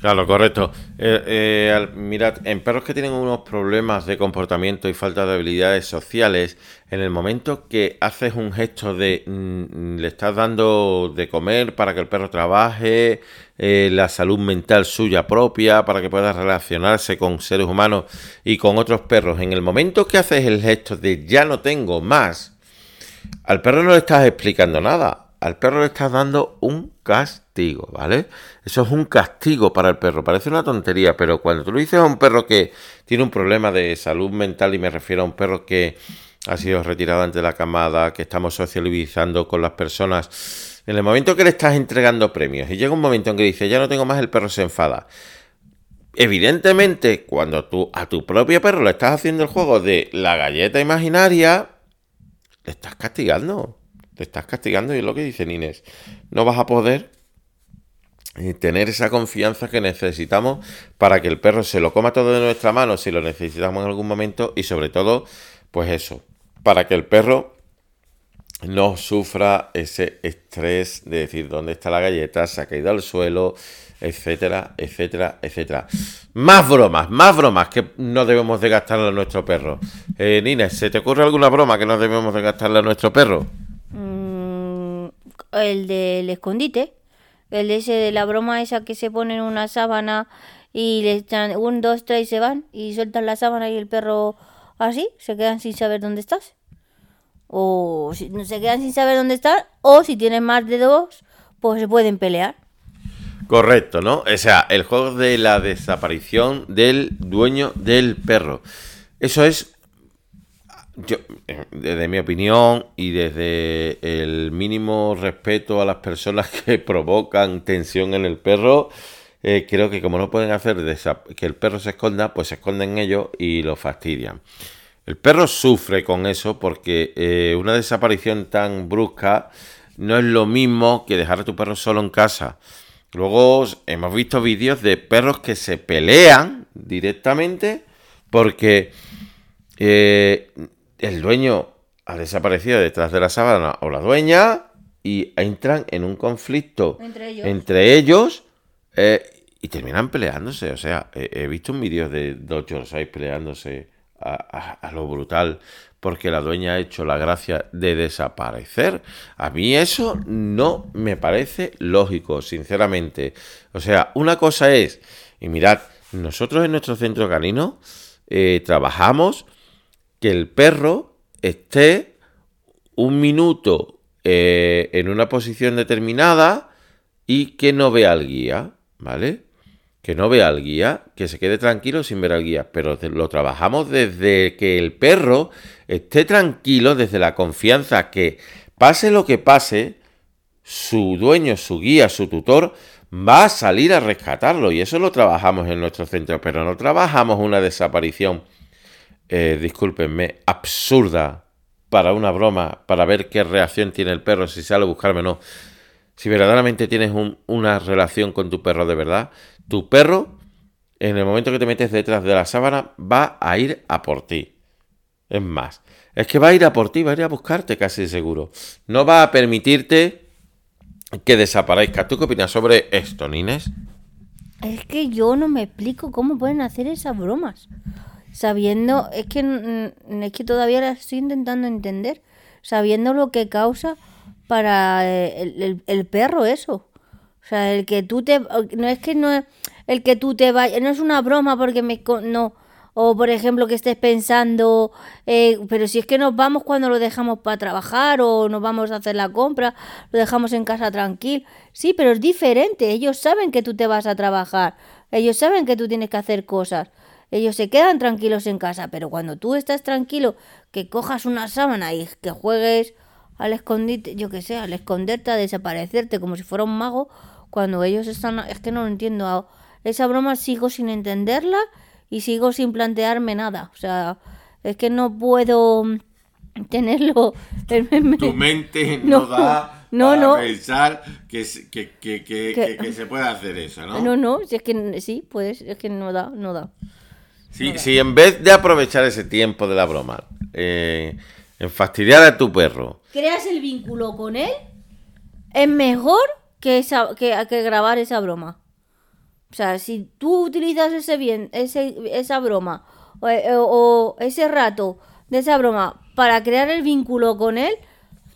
Claro, 0.00 0.28
correcto. 0.28 0.70
Eh, 0.96 1.22
eh, 1.26 1.88
mirad, 1.96 2.46
en 2.46 2.60
perros 2.60 2.84
que 2.84 2.94
tienen 2.94 3.10
unos 3.12 3.40
problemas 3.40 4.06
de 4.06 4.16
comportamiento 4.16 4.88
y 4.88 4.94
falta 4.94 5.26
de 5.26 5.34
habilidades 5.34 5.86
sociales, 5.86 6.56
en 6.88 7.00
el 7.00 7.10
momento 7.10 7.66
que 7.66 7.98
haces 8.00 8.34
un 8.34 8.52
gesto 8.52 8.94
de 8.94 9.24
mm, 9.26 9.96
le 9.96 10.06
estás 10.06 10.36
dando 10.36 11.12
de 11.16 11.28
comer 11.28 11.74
para 11.74 11.94
que 11.94 12.00
el 12.00 12.06
perro 12.06 12.30
trabaje, 12.30 13.22
eh, 13.58 13.88
la 13.90 14.08
salud 14.08 14.38
mental 14.38 14.84
suya 14.84 15.26
propia, 15.26 15.84
para 15.84 16.00
que 16.00 16.08
pueda 16.10 16.32
relacionarse 16.32 17.18
con 17.18 17.40
seres 17.40 17.66
humanos 17.66 18.04
y 18.44 18.56
con 18.56 18.78
otros 18.78 19.00
perros, 19.00 19.40
en 19.40 19.52
el 19.52 19.62
momento 19.62 20.06
que 20.06 20.18
haces 20.18 20.46
el 20.46 20.62
gesto 20.62 20.96
de 20.96 21.26
ya 21.26 21.44
no 21.44 21.58
tengo 21.58 22.00
más, 22.00 22.56
al 23.42 23.62
perro 23.62 23.82
no 23.82 23.90
le 23.90 23.98
estás 23.98 24.24
explicando 24.26 24.80
nada 24.80 25.27
al 25.40 25.58
perro 25.58 25.80
le 25.80 25.86
estás 25.86 26.10
dando 26.10 26.58
un 26.60 26.92
castigo, 27.02 27.88
¿vale? 27.92 28.26
Eso 28.64 28.82
es 28.82 28.90
un 28.90 29.04
castigo 29.04 29.72
para 29.72 29.88
el 29.90 29.98
perro. 29.98 30.24
Parece 30.24 30.48
una 30.48 30.64
tontería, 30.64 31.16
pero 31.16 31.40
cuando 31.40 31.64
tú 31.64 31.72
le 31.72 31.80
dices 31.80 32.00
a 32.00 32.04
un 32.04 32.18
perro 32.18 32.46
que 32.46 32.72
tiene 33.04 33.22
un 33.22 33.30
problema 33.30 33.70
de 33.70 33.94
salud 33.96 34.30
mental, 34.30 34.74
y 34.74 34.78
me 34.78 34.90
refiero 34.90 35.22
a 35.22 35.24
un 35.24 35.32
perro 35.32 35.64
que 35.64 35.96
ha 36.46 36.56
sido 36.56 36.82
retirado 36.82 37.22
ante 37.22 37.42
la 37.42 37.52
camada, 37.52 38.12
que 38.12 38.22
estamos 38.22 38.54
socializando 38.54 39.46
con 39.46 39.62
las 39.62 39.72
personas, 39.72 40.82
en 40.86 40.96
el 40.96 41.02
momento 41.02 41.36
que 41.36 41.44
le 41.44 41.50
estás 41.50 41.74
entregando 41.74 42.32
premios 42.32 42.70
y 42.70 42.76
llega 42.76 42.92
un 42.92 43.00
momento 43.00 43.30
en 43.30 43.36
que 43.36 43.42
dice, 43.42 43.68
ya 43.68 43.78
no 43.78 43.88
tengo 43.88 44.04
más, 44.04 44.18
el 44.18 44.30
perro 44.30 44.48
se 44.48 44.62
enfada. 44.62 45.06
Evidentemente, 46.14 47.26
cuando 47.26 47.66
tú 47.66 47.90
a 47.92 48.08
tu 48.08 48.26
propio 48.26 48.60
perro 48.60 48.82
le 48.82 48.90
estás 48.90 49.12
haciendo 49.12 49.44
el 49.44 49.48
juego 49.48 49.78
de 49.78 50.08
la 50.12 50.36
galleta 50.36 50.80
imaginaria, 50.80 51.68
le 52.64 52.72
estás 52.72 52.96
castigando. 52.96 53.77
Te 54.18 54.24
estás 54.24 54.46
castigando 54.46 54.96
y 54.96 54.98
es 54.98 55.04
lo 55.04 55.14
que 55.14 55.22
dice 55.22 55.44
Inés. 55.44 55.84
No 56.32 56.44
vas 56.44 56.58
a 56.58 56.66
poder 56.66 57.12
tener 58.58 58.88
esa 58.88 59.10
confianza 59.10 59.68
que 59.68 59.80
necesitamos 59.80 60.66
para 60.98 61.22
que 61.22 61.28
el 61.28 61.38
perro 61.38 61.62
se 61.62 61.78
lo 61.78 61.92
coma 61.92 62.12
todo 62.12 62.32
de 62.32 62.40
nuestra 62.40 62.72
mano 62.72 62.96
si 62.96 63.12
lo 63.12 63.22
necesitamos 63.22 63.84
en 63.84 63.90
algún 63.90 64.08
momento 64.08 64.54
y 64.56 64.64
sobre 64.64 64.88
todo, 64.88 65.24
pues 65.70 65.88
eso, 65.90 66.24
para 66.64 66.88
que 66.88 66.96
el 66.96 67.04
perro 67.04 67.56
no 68.66 68.96
sufra 68.96 69.70
ese 69.72 70.18
estrés 70.24 71.02
de 71.04 71.18
decir 71.18 71.48
dónde 71.48 71.70
está 71.70 71.88
la 71.88 72.00
galleta, 72.00 72.44
se 72.48 72.60
ha 72.60 72.66
caído 72.66 72.90
al 72.90 73.02
suelo, 73.02 73.54
etcétera, 74.00 74.74
etcétera, 74.76 75.38
etcétera. 75.42 75.86
Más 76.34 76.68
bromas, 76.68 77.08
más 77.08 77.36
bromas 77.36 77.68
que 77.68 77.92
no 77.98 78.26
debemos 78.26 78.60
de 78.60 78.68
gastarle 78.68 79.08
a 79.08 79.12
nuestro 79.12 79.44
perro. 79.44 79.78
Eh, 80.18 80.40
Nines, 80.42 80.76
¿se 80.76 80.90
te 80.90 80.98
ocurre 80.98 81.22
alguna 81.22 81.48
broma 81.48 81.78
que 81.78 81.86
no 81.86 81.98
debemos 81.98 82.34
de 82.34 82.42
gastarle 82.42 82.80
a 82.80 82.82
nuestro 82.82 83.12
perro? 83.12 83.46
El 85.52 85.86
del 85.86 86.30
escondite, 86.30 86.94
el 87.50 87.68
de 87.68 87.76
ese 87.76 87.92
de 87.92 88.12
la 88.12 88.24
broma 88.24 88.62
esa 88.62 88.84
que 88.84 88.94
se 88.94 89.10
pone 89.10 89.36
en 89.36 89.42
una 89.42 89.68
sábana 89.68 90.28
y 90.72 91.02
le 91.02 91.12
echan 91.12 91.56
un, 91.56 91.80
dos, 91.80 92.04
tres 92.04 92.22
y 92.22 92.26
se 92.26 92.40
van 92.40 92.64
y 92.72 92.94
sueltan 92.94 93.26
la 93.26 93.36
sábana 93.36 93.70
y 93.70 93.76
el 93.76 93.86
perro 93.86 94.36
así, 94.78 95.08
se 95.18 95.36
quedan 95.36 95.60
sin 95.60 95.74
saber 95.74 96.00
dónde 96.00 96.20
estás. 96.20 96.54
O 97.46 98.12
si, 98.14 98.30
se 98.44 98.60
quedan 98.60 98.80
sin 98.80 98.92
saber 98.92 99.16
dónde 99.16 99.34
estás, 99.34 99.64
o 99.80 100.04
si 100.04 100.16
tienen 100.16 100.44
más 100.44 100.66
de 100.66 100.78
dos, 100.78 101.24
pues 101.60 101.80
se 101.80 101.88
pueden 101.88 102.18
pelear. 102.18 102.56
Correcto, 103.46 104.02
¿no? 104.02 104.24
O 104.32 104.36
sea, 104.36 104.66
el 104.68 104.82
juego 104.82 105.14
de 105.14 105.38
la 105.38 105.58
desaparición 105.58 106.66
del 106.68 107.08
dueño 107.18 107.72
del 107.74 108.16
perro. 108.16 108.60
Eso 109.20 109.44
es 109.44 109.77
yo, 111.06 111.18
eh, 111.46 111.64
desde 111.70 112.08
mi 112.08 112.18
opinión 112.18 112.86
y 112.96 113.12
desde 113.12 113.98
el 114.02 114.50
mínimo 114.50 115.16
respeto 115.18 115.80
a 115.80 115.84
las 115.84 115.96
personas 115.96 116.48
que 116.64 116.78
provocan 116.78 117.64
tensión 117.64 118.14
en 118.14 118.24
el 118.24 118.38
perro, 118.38 118.88
eh, 119.42 119.66
creo 119.68 119.90
que 119.90 120.02
como 120.02 120.18
no 120.18 120.30
pueden 120.30 120.50
hacer 120.50 120.76
que 121.36 121.46
el 121.46 121.54
perro 121.54 121.78
se 121.78 121.90
esconda, 121.90 122.34
pues 122.34 122.48
se 122.48 122.56
esconden 122.56 122.98
ellos 122.98 123.28
y 123.38 123.62
lo 123.62 123.76
fastidian. 123.76 124.40
El 125.06 125.16
perro 125.16 125.46
sufre 125.46 126.02
con 126.02 126.26
eso 126.26 126.58
porque 126.58 127.12
eh, 127.16 127.56
una 127.58 127.74
desaparición 127.74 128.46
tan 128.46 128.88
brusca 128.88 129.50
no 129.96 130.18
es 130.18 130.24
lo 130.24 130.46
mismo 130.46 131.06
que 131.06 131.16
dejar 131.16 131.40
a 131.40 131.44
tu 131.44 131.54
perro 131.54 131.76
solo 131.76 132.00
en 132.00 132.10
casa. 132.10 132.58
Luego 133.12 133.64
hemos 133.86 134.12
visto 134.12 134.42
vídeos 134.42 134.82
de 134.82 134.96
perros 134.96 135.38
que 135.38 135.54
se 135.54 135.78
pelean 135.78 136.66
directamente 136.74 137.84
porque 138.30 138.92
el 140.98 141.22
dueño 141.22 141.68
ha 142.04 142.16
desaparecido 142.16 142.80
detrás 142.80 143.12
de 143.12 143.20
la 143.20 143.28
sábana 143.28 143.78
o 143.80 143.90
la 143.90 144.00
dueña 144.00 144.66
y 145.02 145.32
entran 145.36 145.84
en 145.88 146.04
un 146.04 146.16
conflicto 146.16 146.98
entre 147.00 147.94
ellos, 147.94 148.44
eh, 148.96 149.44
y 149.60 149.68
terminan 149.68 150.10
peleándose. 150.10 150.72
O 150.72 150.76
sea, 150.76 151.10
he, 151.14 151.46
visto 151.46 151.72
un 151.72 151.80
vídeo 151.80 152.08
de 152.08 152.34
dos 152.34 152.66
Yorkshire 152.66 153.06
peleándose 153.06 153.90
a, 154.20 154.90
lo 154.92 155.06
brutal 155.06 155.60
porque 156.00 156.30
la 156.30 156.40
dueña 156.40 156.74
ha 156.74 156.78
hecho 156.78 157.04
la 157.04 157.16
gracia 157.16 157.66
de 157.72 157.94
desaparecer. 157.94 159.02
A 159.36 159.50
mí 159.50 159.76
eso 159.76 160.20
no 160.26 160.90
me 160.94 161.16
parece 161.16 161.72
lógico, 161.78 162.40
sinceramente. 162.40 163.34
O 163.72 163.80
sea, 163.80 164.12
una 164.14 164.36
cosa 164.36 164.72
es, 164.72 165.00
y 165.40 165.48
mirad, 165.48 165.80
nosotros 166.12 166.64
en 166.64 166.72
nuestro 166.72 166.96
centro 166.96 167.28
canino 167.28 167.80
eh, 168.28 168.62
trabajamos 168.64 169.44
que 170.20 170.30
el 170.30 170.48
perro 170.48 171.16
esté 171.42 172.16
un 172.94 173.20
minuto 173.20 174.00
eh, 174.24 174.90
en 174.92 175.08
una 175.08 175.28
posición 175.28 175.76
determinada 175.76 176.70
y 177.26 177.56
que 177.56 177.72
no 177.72 177.90
vea 177.90 178.12
al 178.12 178.26
guía, 178.26 178.72
¿vale? 178.98 179.42
Que 180.02 180.14
no 180.14 180.28
vea 180.28 180.48
al 180.48 180.62
guía, 180.62 181.04
que 181.14 181.28
se 181.28 181.38
quede 181.38 181.58
tranquilo 181.58 182.02
sin 182.02 182.20
ver 182.20 182.32
al 182.32 182.42
guía, 182.42 182.72
pero 182.72 182.98
lo 183.00 183.28
trabajamos 183.28 183.90
desde 183.90 184.56
que 184.56 184.78
el 184.78 184.92
perro 184.94 185.50
esté 185.86 186.24
tranquilo, 186.24 186.94
desde 186.94 187.18
la 187.18 187.34
confianza 187.34 188.10
que 188.10 188.38
pase 188.76 189.10
lo 189.10 189.24
que 189.24 189.38
pase, 189.38 189.98
su 190.62 191.16
dueño, 191.18 191.56
su 191.56 191.80
guía, 191.80 192.08
su 192.08 192.26
tutor 192.26 192.74
va 193.12 193.44
a 193.44 193.48
salir 193.48 193.92
a 193.92 194.00
rescatarlo. 194.00 194.72
Y 194.72 194.80
eso 194.80 194.98
lo 194.98 195.12
trabajamos 195.12 195.68
en 195.68 195.80
nuestro 195.80 196.06
centro, 196.06 196.40
pero 196.40 196.64
no 196.64 196.76
trabajamos 196.76 197.38
una 197.38 197.60
desaparición 197.60 198.42
eh, 199.28 199.58
discúlpenme, 199.60 200.40
absurda 200.46 201.44
para 201.88 202.12
una 202.12 202.30
broma, 202.30 202.82
para 202.86 203.04
ver 203.04 203.28
qué 203.28 203.44
reacción 203.44 203.92
tiene 203.92 204.12
el 204.12 204.22
perro, 204.22 204.46
si 204.46 204.62
sale 204.62 204.84
a 204.84 204.86
buscarme 204.86 205.20
o 205.20 205.22
no. 205.22 205.38
Si 206.16 206.28
verdaderamente 206.28 206.88
tienes 206.88 207.12
una 207.46 207.78
relación 207.78 208.32
con 208.32 208.50
tu 208.50 208.62
perro 208.62 208.86
de 208.86 208.94
verdad, 208.94 209.30
tu 209.68 209.88
perro, 209.88 210.38
en 210.98 211.16
el 211.16 211.24
momento 211.24 211.52
que 211.52 211.58
te 211.58 211.66
metes 211.66 211.92
detrás 211.92 212.24
de 212.24 212.34
la 212.34 212.44
sábana, 212.44 212.92
va 212.98 213.38
a 213.40 213.56
ir 213.58 213.84
a 213.88 214.02
por 214.02 214.26
ti. 214.26 214.56
Es 215.28 215.42
más, 215.42 215.82
es 216.14 216.26
que 216.26 216.38
va 216.38 216.48
a 216.48 216.54
ir 216.54 216.64
a 216.64 216.72
por 216.72 216.90
ti, 216.90 217.02
va 217.02 217.12
a 217.12 217.14
ir 217.14 217.22
a 217.22 217.28
buscarte 217.28 217.76
casi 217.76 218.08
seguro. 218.08 218.50
No 218.86 219.04
va 219.04 219.22
a 219.22 219.30
permitirte 219.30 220.28
que 221.24 221.36
desaparezca. 221.36 222.08
¿Tú 222.08 222.18
qué 222.18 222.24
opinas 222.24 222.50
sobre 222.50 222.88
esto, 222.90 223.28
Nines? 223.28 223.70
Es 224.62 224.84
que 224.86 225.08
yo 225.08 225.36
no 225.36 225.48
me 225.48 225.62
explico 225.62 226.10
cómo 226.10 226.36
pueden 226.36 226.60
hacer 226.60 226.86
esas 226.88 227.16
bromas. 227.16 227.68
Sabiendo, 228.32 229.08
es 229.12 229.26
que, 229.26 229.92
es 230.22 230.32
que 230.32 230.44
todavía 230.44 230.80
las 230.80 231.00
estoy 231.00 231.18
intentando 231.18 231.66
entender. 231.66 232.22
Sabiendo 232.62 233.14
lo 233.14 233.30
que 233.30 233.48
causa 233.48 233.96
para 234.46 235.06
eh, 235.06 235.42
el, 235.42 235.62
el- 235.62 235.82
el 235.86 236.06
perro 236.06 236.44
eso. 236.44 236.86
O 237.42 237.46
sea, 237.48 237.72
el 237.74 237.86
que 237.86 238.02
tú 238.02 238.22
te... 238.22 238.40
No 238.76 238.86
es 238.88 238.98
que 238.98 239.14
no 239.14 239.30
es... 239.32 239.44
El 239.86 240.02
que 240.02 240.16
tú 240.16 240.34
te 240.34 240.52
vayas... 240.52 240.80
No 240.82 240.88
es 240.90 241.00
una 241.00 241.22
broma 241.22 241.56
porque 241.56 241.82
me... 241.82 242.02
No. 242.22 242.52
O 242.94 243.16
por 243.16 243.30
ejemplo 243.30 243.66
que 243.66 243.74
estés 243.74 243.96
pensando... 243.96 244.90
eh, 245.26 245.58
pero 245.68 245.86
si 245.88 245.98
es 246.00 246.06
que 246.06 246.18
nos 246.18 246.36
vamos 246.36 246.64
cuando 246.64 246.88
lo 246.88 246.98
dejamos 246.98 247.38
para 247.40 247.56
trabajar 247.56 248.20
o 248.20 248.48
nos 248.48 248.60
vamos 248.60 248.90
a 248.90 248.96
hacer 248.96 249.16
la 249.16 249.28
compra, 249.30 249.74
lo 250.10 250.18
dejamos 250.18 250.52
en 250.52 250.64
casa 250.64 250.90
tranquilo. 250.90 251.46
Sí, 251.72 251.94
pero 251.94 252.10
es 252.10 252.20
diferente. 252.20 252.90
Ellos 252.90 253.16
saben 253.18 253.50
que 253.52 253.62
tú 253.62 253.74
te 253.74 253.86
vas 253.86 254.06
a 254.06 254.14
trabajar. 254.16 254.76
Ellos 255.10 255.38
saben 255.38 255.64
que 255.64 255.76
tú 255.76 255.88
tienes 255.88 256.10
que 256.10 256.16
hacer 256.18 256.44
cosas. 256.44 256.90
Ellos 257.30 257.56
se 257.56 257.68
quedan 257.70 257.98
tranquilos 257.98 258.46
en 258.46 258.58
casa. 258.58 258.88
Pero 258.88 259.10
cuando 259.10 259.36
tú 259.36 259.54
estás 259.54 259.82
tranquilo, 259.82 260.36
que 260.70 260.88
cojas 260.88 261.26
una 261.26 261.48
sábana 261.48 261.92
y 261.94 262.08
que 262.20 262.30
juegues 262.30 262.94
al 263.36 263.52
escondite, 263.52 264.16
yo 264.16 264.30
que 264.30 264.42
sé, 264.42 264.56
al 264.56 264.72
esconderte, 264.72 265.30
a 265.30 265.36
desaparecerte 265.36 266.20
como 266.20 266.36
si 266.36 266.42
fuera 266.42 266.64
un 266.64 266.76
mago, 266.76 267.08
cuando 267.50 267.82
ellos 267.84 268.06
están... 268.06 268.38
Es 268.40 268.60
que 268.60 268.72
no 268.72 268.82
lo 268.82 268.88
entiendo. 268.88 269.48
Esa 269.84 270.06
broma 270.06 270.36
sigo 270.36 270.70
sin 270.70 270.88
entenderla 270.88 271.58
y 272.10 272.22
sigo 272.22 272.52
sin 272.52 272.72
plantearme 272.72 273.34
nada. 273.34 273.70
O 273.74 273.76
sea, 273.76 274.18
es 274.64 274.76
que 274.76 274.90
no 274.90 275.16
puedo 275.16 275.84
tenerlo 276.70 277.34
en 277.68 278.18
Tu 278.18 278.32
mente 278.32 278.98
No, 279.04 279.20
no, 279.20 279.26
da 279.26 279.86
no, 279.90 280.06
para 280.08 280.20
no. 280.20 280.34
pensar 280.36 281.02
que, 281.28 281.44
se- 281.44 281.68
que, 281.70 281.90
que, 281.92 282.24
que, 282.24 282.52
Que- 282.54 282.66
que- 282.66 282.76
que 282.78 282.92
se 282.92 283.06
puede 283.06 283.24
hacer 283.24 283.56
eso, 283.58 283.86
¿no? 283.86 283.98
No, 284.02 284.16
no, 284.16 284.40
si 284.46 284.56
es 284.56 284.62
que 284.62 285.00
sí, 285.00 285.24
pues 285.28 285.62
es 285.62 285.78
que 285.78 285.88
no 285.88 286.12
da, 286.12 286.30
no 286.30 286.52
da. 286.52 286.70
Si, 287.50 287.76
si 287.78 287.98
en 287.98 288.14
vez 288.14 288.42
de 288.42 288.52
aprovechar 288.52 289.04
ese 289.04 289.24
tiempo 289.24 289.66
de 289.66 289.74
la 289.74 289.84
broma, 289.86 290.24
eh, 290.52 291.16
en 291.58 291.70
fastidiar 291.70 292.22
a 292.22 292.36
tu 292.38 292.52
perro, 292.52 293.00
creas 293.12 293.46
el 293.46 293.60
vínculo 293.60 294.16
con 294.16 294.36
él, 294.36 294.50
es 295.54 295.68
mejor 295.68 296.20
que, 296.60 296.78
esa, 296.78 297.14
que, 297.16 297.34
que 297.48 297.62
grabar 297.62 297.98
esa 297.98 298.20
broma. 298.20 298.60
O 299.50 299.54
sea, 299.54 299.78
si 299.78 300.10
tú 300.18 300.44
utilizas 300.46 300.92
ese 300.92 301.16
bien, 301.16 301.48
ese, 301.52 301.96
esa 302.12 302.38
broma 302.38 302.84
o, 303.20 303.28
eh, 303.28 303.56
o- 303.56 303.64
o 303.64 304.16
ese 304.20 304.46
rato 304.46 304.98
de 305.30 305.38
esa 305.38 305.56
broma 305.58 306.00
para 306.14 306.42
crear 306.42 306.68
el 306.68 306.82
vínculo 306.82 307.36
con 307.38 307.56
él, 307.58 307.74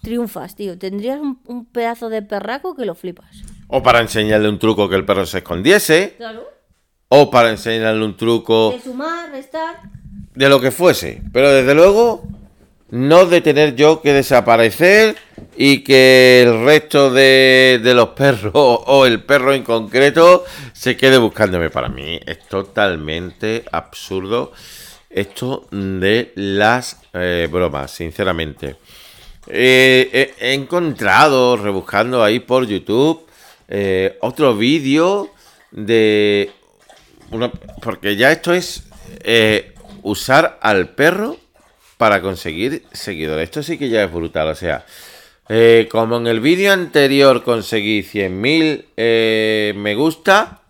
triunfas, 0.01 0.57
tío. 0.57 0.79
Tendrías 0.79 1.21
un, 1.21 1.41
un 1.47 1.67
pedazo 1.67 2.09
de 2.09 2.23
perraco 2.23 2.75
que 2.75 2.87
lo 2.87 2.95
flipas. 2.95 3.43
o 3.69 3.83
para 3.83 4.01
enseñarle 4.01 4.49
un 4.49 4.59
truco 4.59 4.89
que 4.89 4.97
el 4.97 5.05
perro 5.05 5.27
se 5.27 5.39
escondiese, 5.39 6.15
Claro. 6.17 6.45
O 7.15 7.31
para 7.31 7.51
enseñarle 7.51 8.03
un 8.07 8.17
truco 8.17 8.73
De 8.73 8.81
sumar, 8.81 9.31
restar. 9.31 9.83
de 10.35 10.49
lo 10.49 10.59
que 10.61 10.71
fuese. 10.71 11.21
Pero 11.31 11.53
desde 11.53 11.75
luego, 11.75 12.25
no 12.89 13.27
de 13.27 13.43
tener 13.43 13.77
yo 13.77 14.01
que 14.01 14.15
desaparecer 14.15 15.17
y 15.55 15.81
que 15.85 16.43
el 16.43 16.65
resto 16.65 17.11
de, 17.11 17.81
de 17.85 17.93
los 17.93 18.11
perros 18.11 18.53
o 18.55 19.05
el 19.05 19.23
perro 19.25 19.53
en 19.53 19.63
concreto 19.63 20.47
se 20.73 20.97
quede 20.97 21.19
buscándome. 21.19 21.69
Para 21.69 21.91
mí 21.91 22.19
es 22.25 22.49
totalmente 22.49 23.65
absurdo 23.71 24.53
esto 25.11 25.67
de 25.71 26.33
las 26.35 26.99
eh, 27.13 27.47
bromas, 27.53 27.91
sinceramente. 27.91 28.77
Eh, 29.49 30.33
he, 30.39 30.49
he 30.49 30.55
encontrado, 30.55 31.59
rebuscando 31.59 32.25
ahí 32.25 32.41
por 32.41 32.67
YouTube, 32.67 33.27
eh, 33.69 34.17
otro 34.23 34.57
vídeo 34.57 35.29
de 35.73 36.51
porque 37.81 38.17
ya 38.17 38.33
esto 38.33 38.53
es 38.53 38.85
eh, 39.25 39.75
usar 40.03 40.59
al 40.63 40.91
perro 40.91 41.37
para 41.97 42.21
conseguir 42.21 42.85
seguidores. 42.93 43.45
Esto 43.45 43.63
sí 43.63 43.79
que 43.79 43.89
ya 43.89 44.05
es 44.05 44.13
brutal. 44.13 44.49
O 44.49 44.55
sea, 44.55 44.85
eh, 45.49 45.89
como 45.91 46.17
en 46.17 46.27
el 46.27 46.41
vídeo 46.41 46.73
anterior 46.73 47.43
conseguí 47.45 48.03
100.000 48.03 48.87
eh, 48.97 49.73
me 49.77 49.95
gusta, 49.95 50.61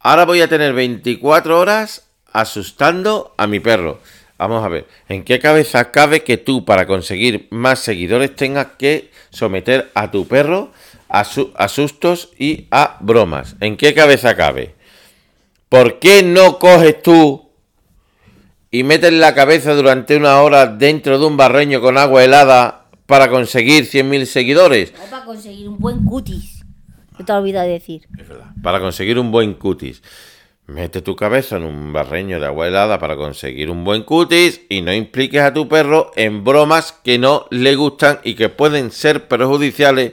ahora 0.00 0.24
voy 0.24 0.40
a 0.40 0.48
tener 0.48 0.72
24 0.72 1.58
horas 1.58 2.06
asustando 2.32 3.34
a 3.36 3.46
mi 3.46 3.60
perro. 3.60 4.00
Vamos 4.38 4.64
a 4.64 4.68
ver, 4.68 4.86
¿en 5.08 5.24
qué 5.24 5.40
cabeza 5.40 5.90
cabe 5.90 6.22
que 6.22 6.36
tú 6.36 6.64
para 6.64 6.86
conseguir 6.86 7.48
más 7.50 7.80
seguidores 7.80 8.36
tengas 8.36 8.68
que 8.78 9.10
someter 9.30 9.90
a 9.94 10.12
tu 10.12 10.28
perro 10.28 10.70
a, 11.08 11.24
su- 11.24 11.52
a 11.56 11.66
sustos 11.68 12.30
y 12.38 12.68
a 12.70 12.98
bromas? 13.00 13.56
¿En 13.60 13.76
qué 13.76 13.94
cabeza 13.94 14.36
cabe? 14.36 14.77
¿Por 15.68 15.98
qué 15.98 16.22
no 16.22 16.58
coges 16.58 17.02
tú 17.02 17.50
y 18.70 18.84
metes 18.84 19.12
la 19.12 19.34
cabeza 19.34 19.74
durante 19.74 20.16
una 20.16 20.40
hora 20.40 20.66
dentro 20.66 21.18
de 21.18 21.26
un 21.26 21.36
barreño 21.36 21.82
con 21.82 21.98
agua 21.98 22.24
helada 22.24 22.86
para 23.04 23.28
conseguir 23.28 23.84
100.000 23.84 24.24
seguidores? 24.24 24.94
O 24.94 25.10
para 25.10 25.24
conseguir 25.26 25.68
un 25.68 25.78
buen 25.78 26.04
cutis. 26.06 26.64
Que 27.18 27.24
te 27.24 27.32
he 27.32 27.34
olvidado 27.34 27.66
de 27.66 27.72
decir. 27.74 28.08
Es 28.18 28.26
verdad. 28.26 28.46
Para 28.62 28.80
conseguir 28.80 29.18
un 29.18 29.30
buen 29.30 29.54
cutis. 29.54 30.02
Mete 30.66 31.02
tu 31.02 31.16
cabeza 31.16 31.56
en 31.56 31.64
un 31.64 31.92
barreño 31.92 32.40
de 32.40 32.46
agua 32.46 32.66
helada 32.66 32.98
para 32.98 33.16
conseguir 33.16 33.70
un 33.70 33.84
buen 33.84 34.04
cutis 34.04 34.62
y 34.70 34.80
no 34.80 34.92
impliques 34.94 35.42
a 35.42 35.52
tu 35.52 35.68
perro 35.68 36.12
en 36.16 36.44
bromas 36.44 36.92
que 36.92 37.18
no 37.18 37.46
le 37.50 37.74
gustan 37.74 38.20
y 38.24 38.34
que 38.34 38.48
pueden 38.48 38.90
ser 38.90 39.28
perjudiciales 39.28 40.12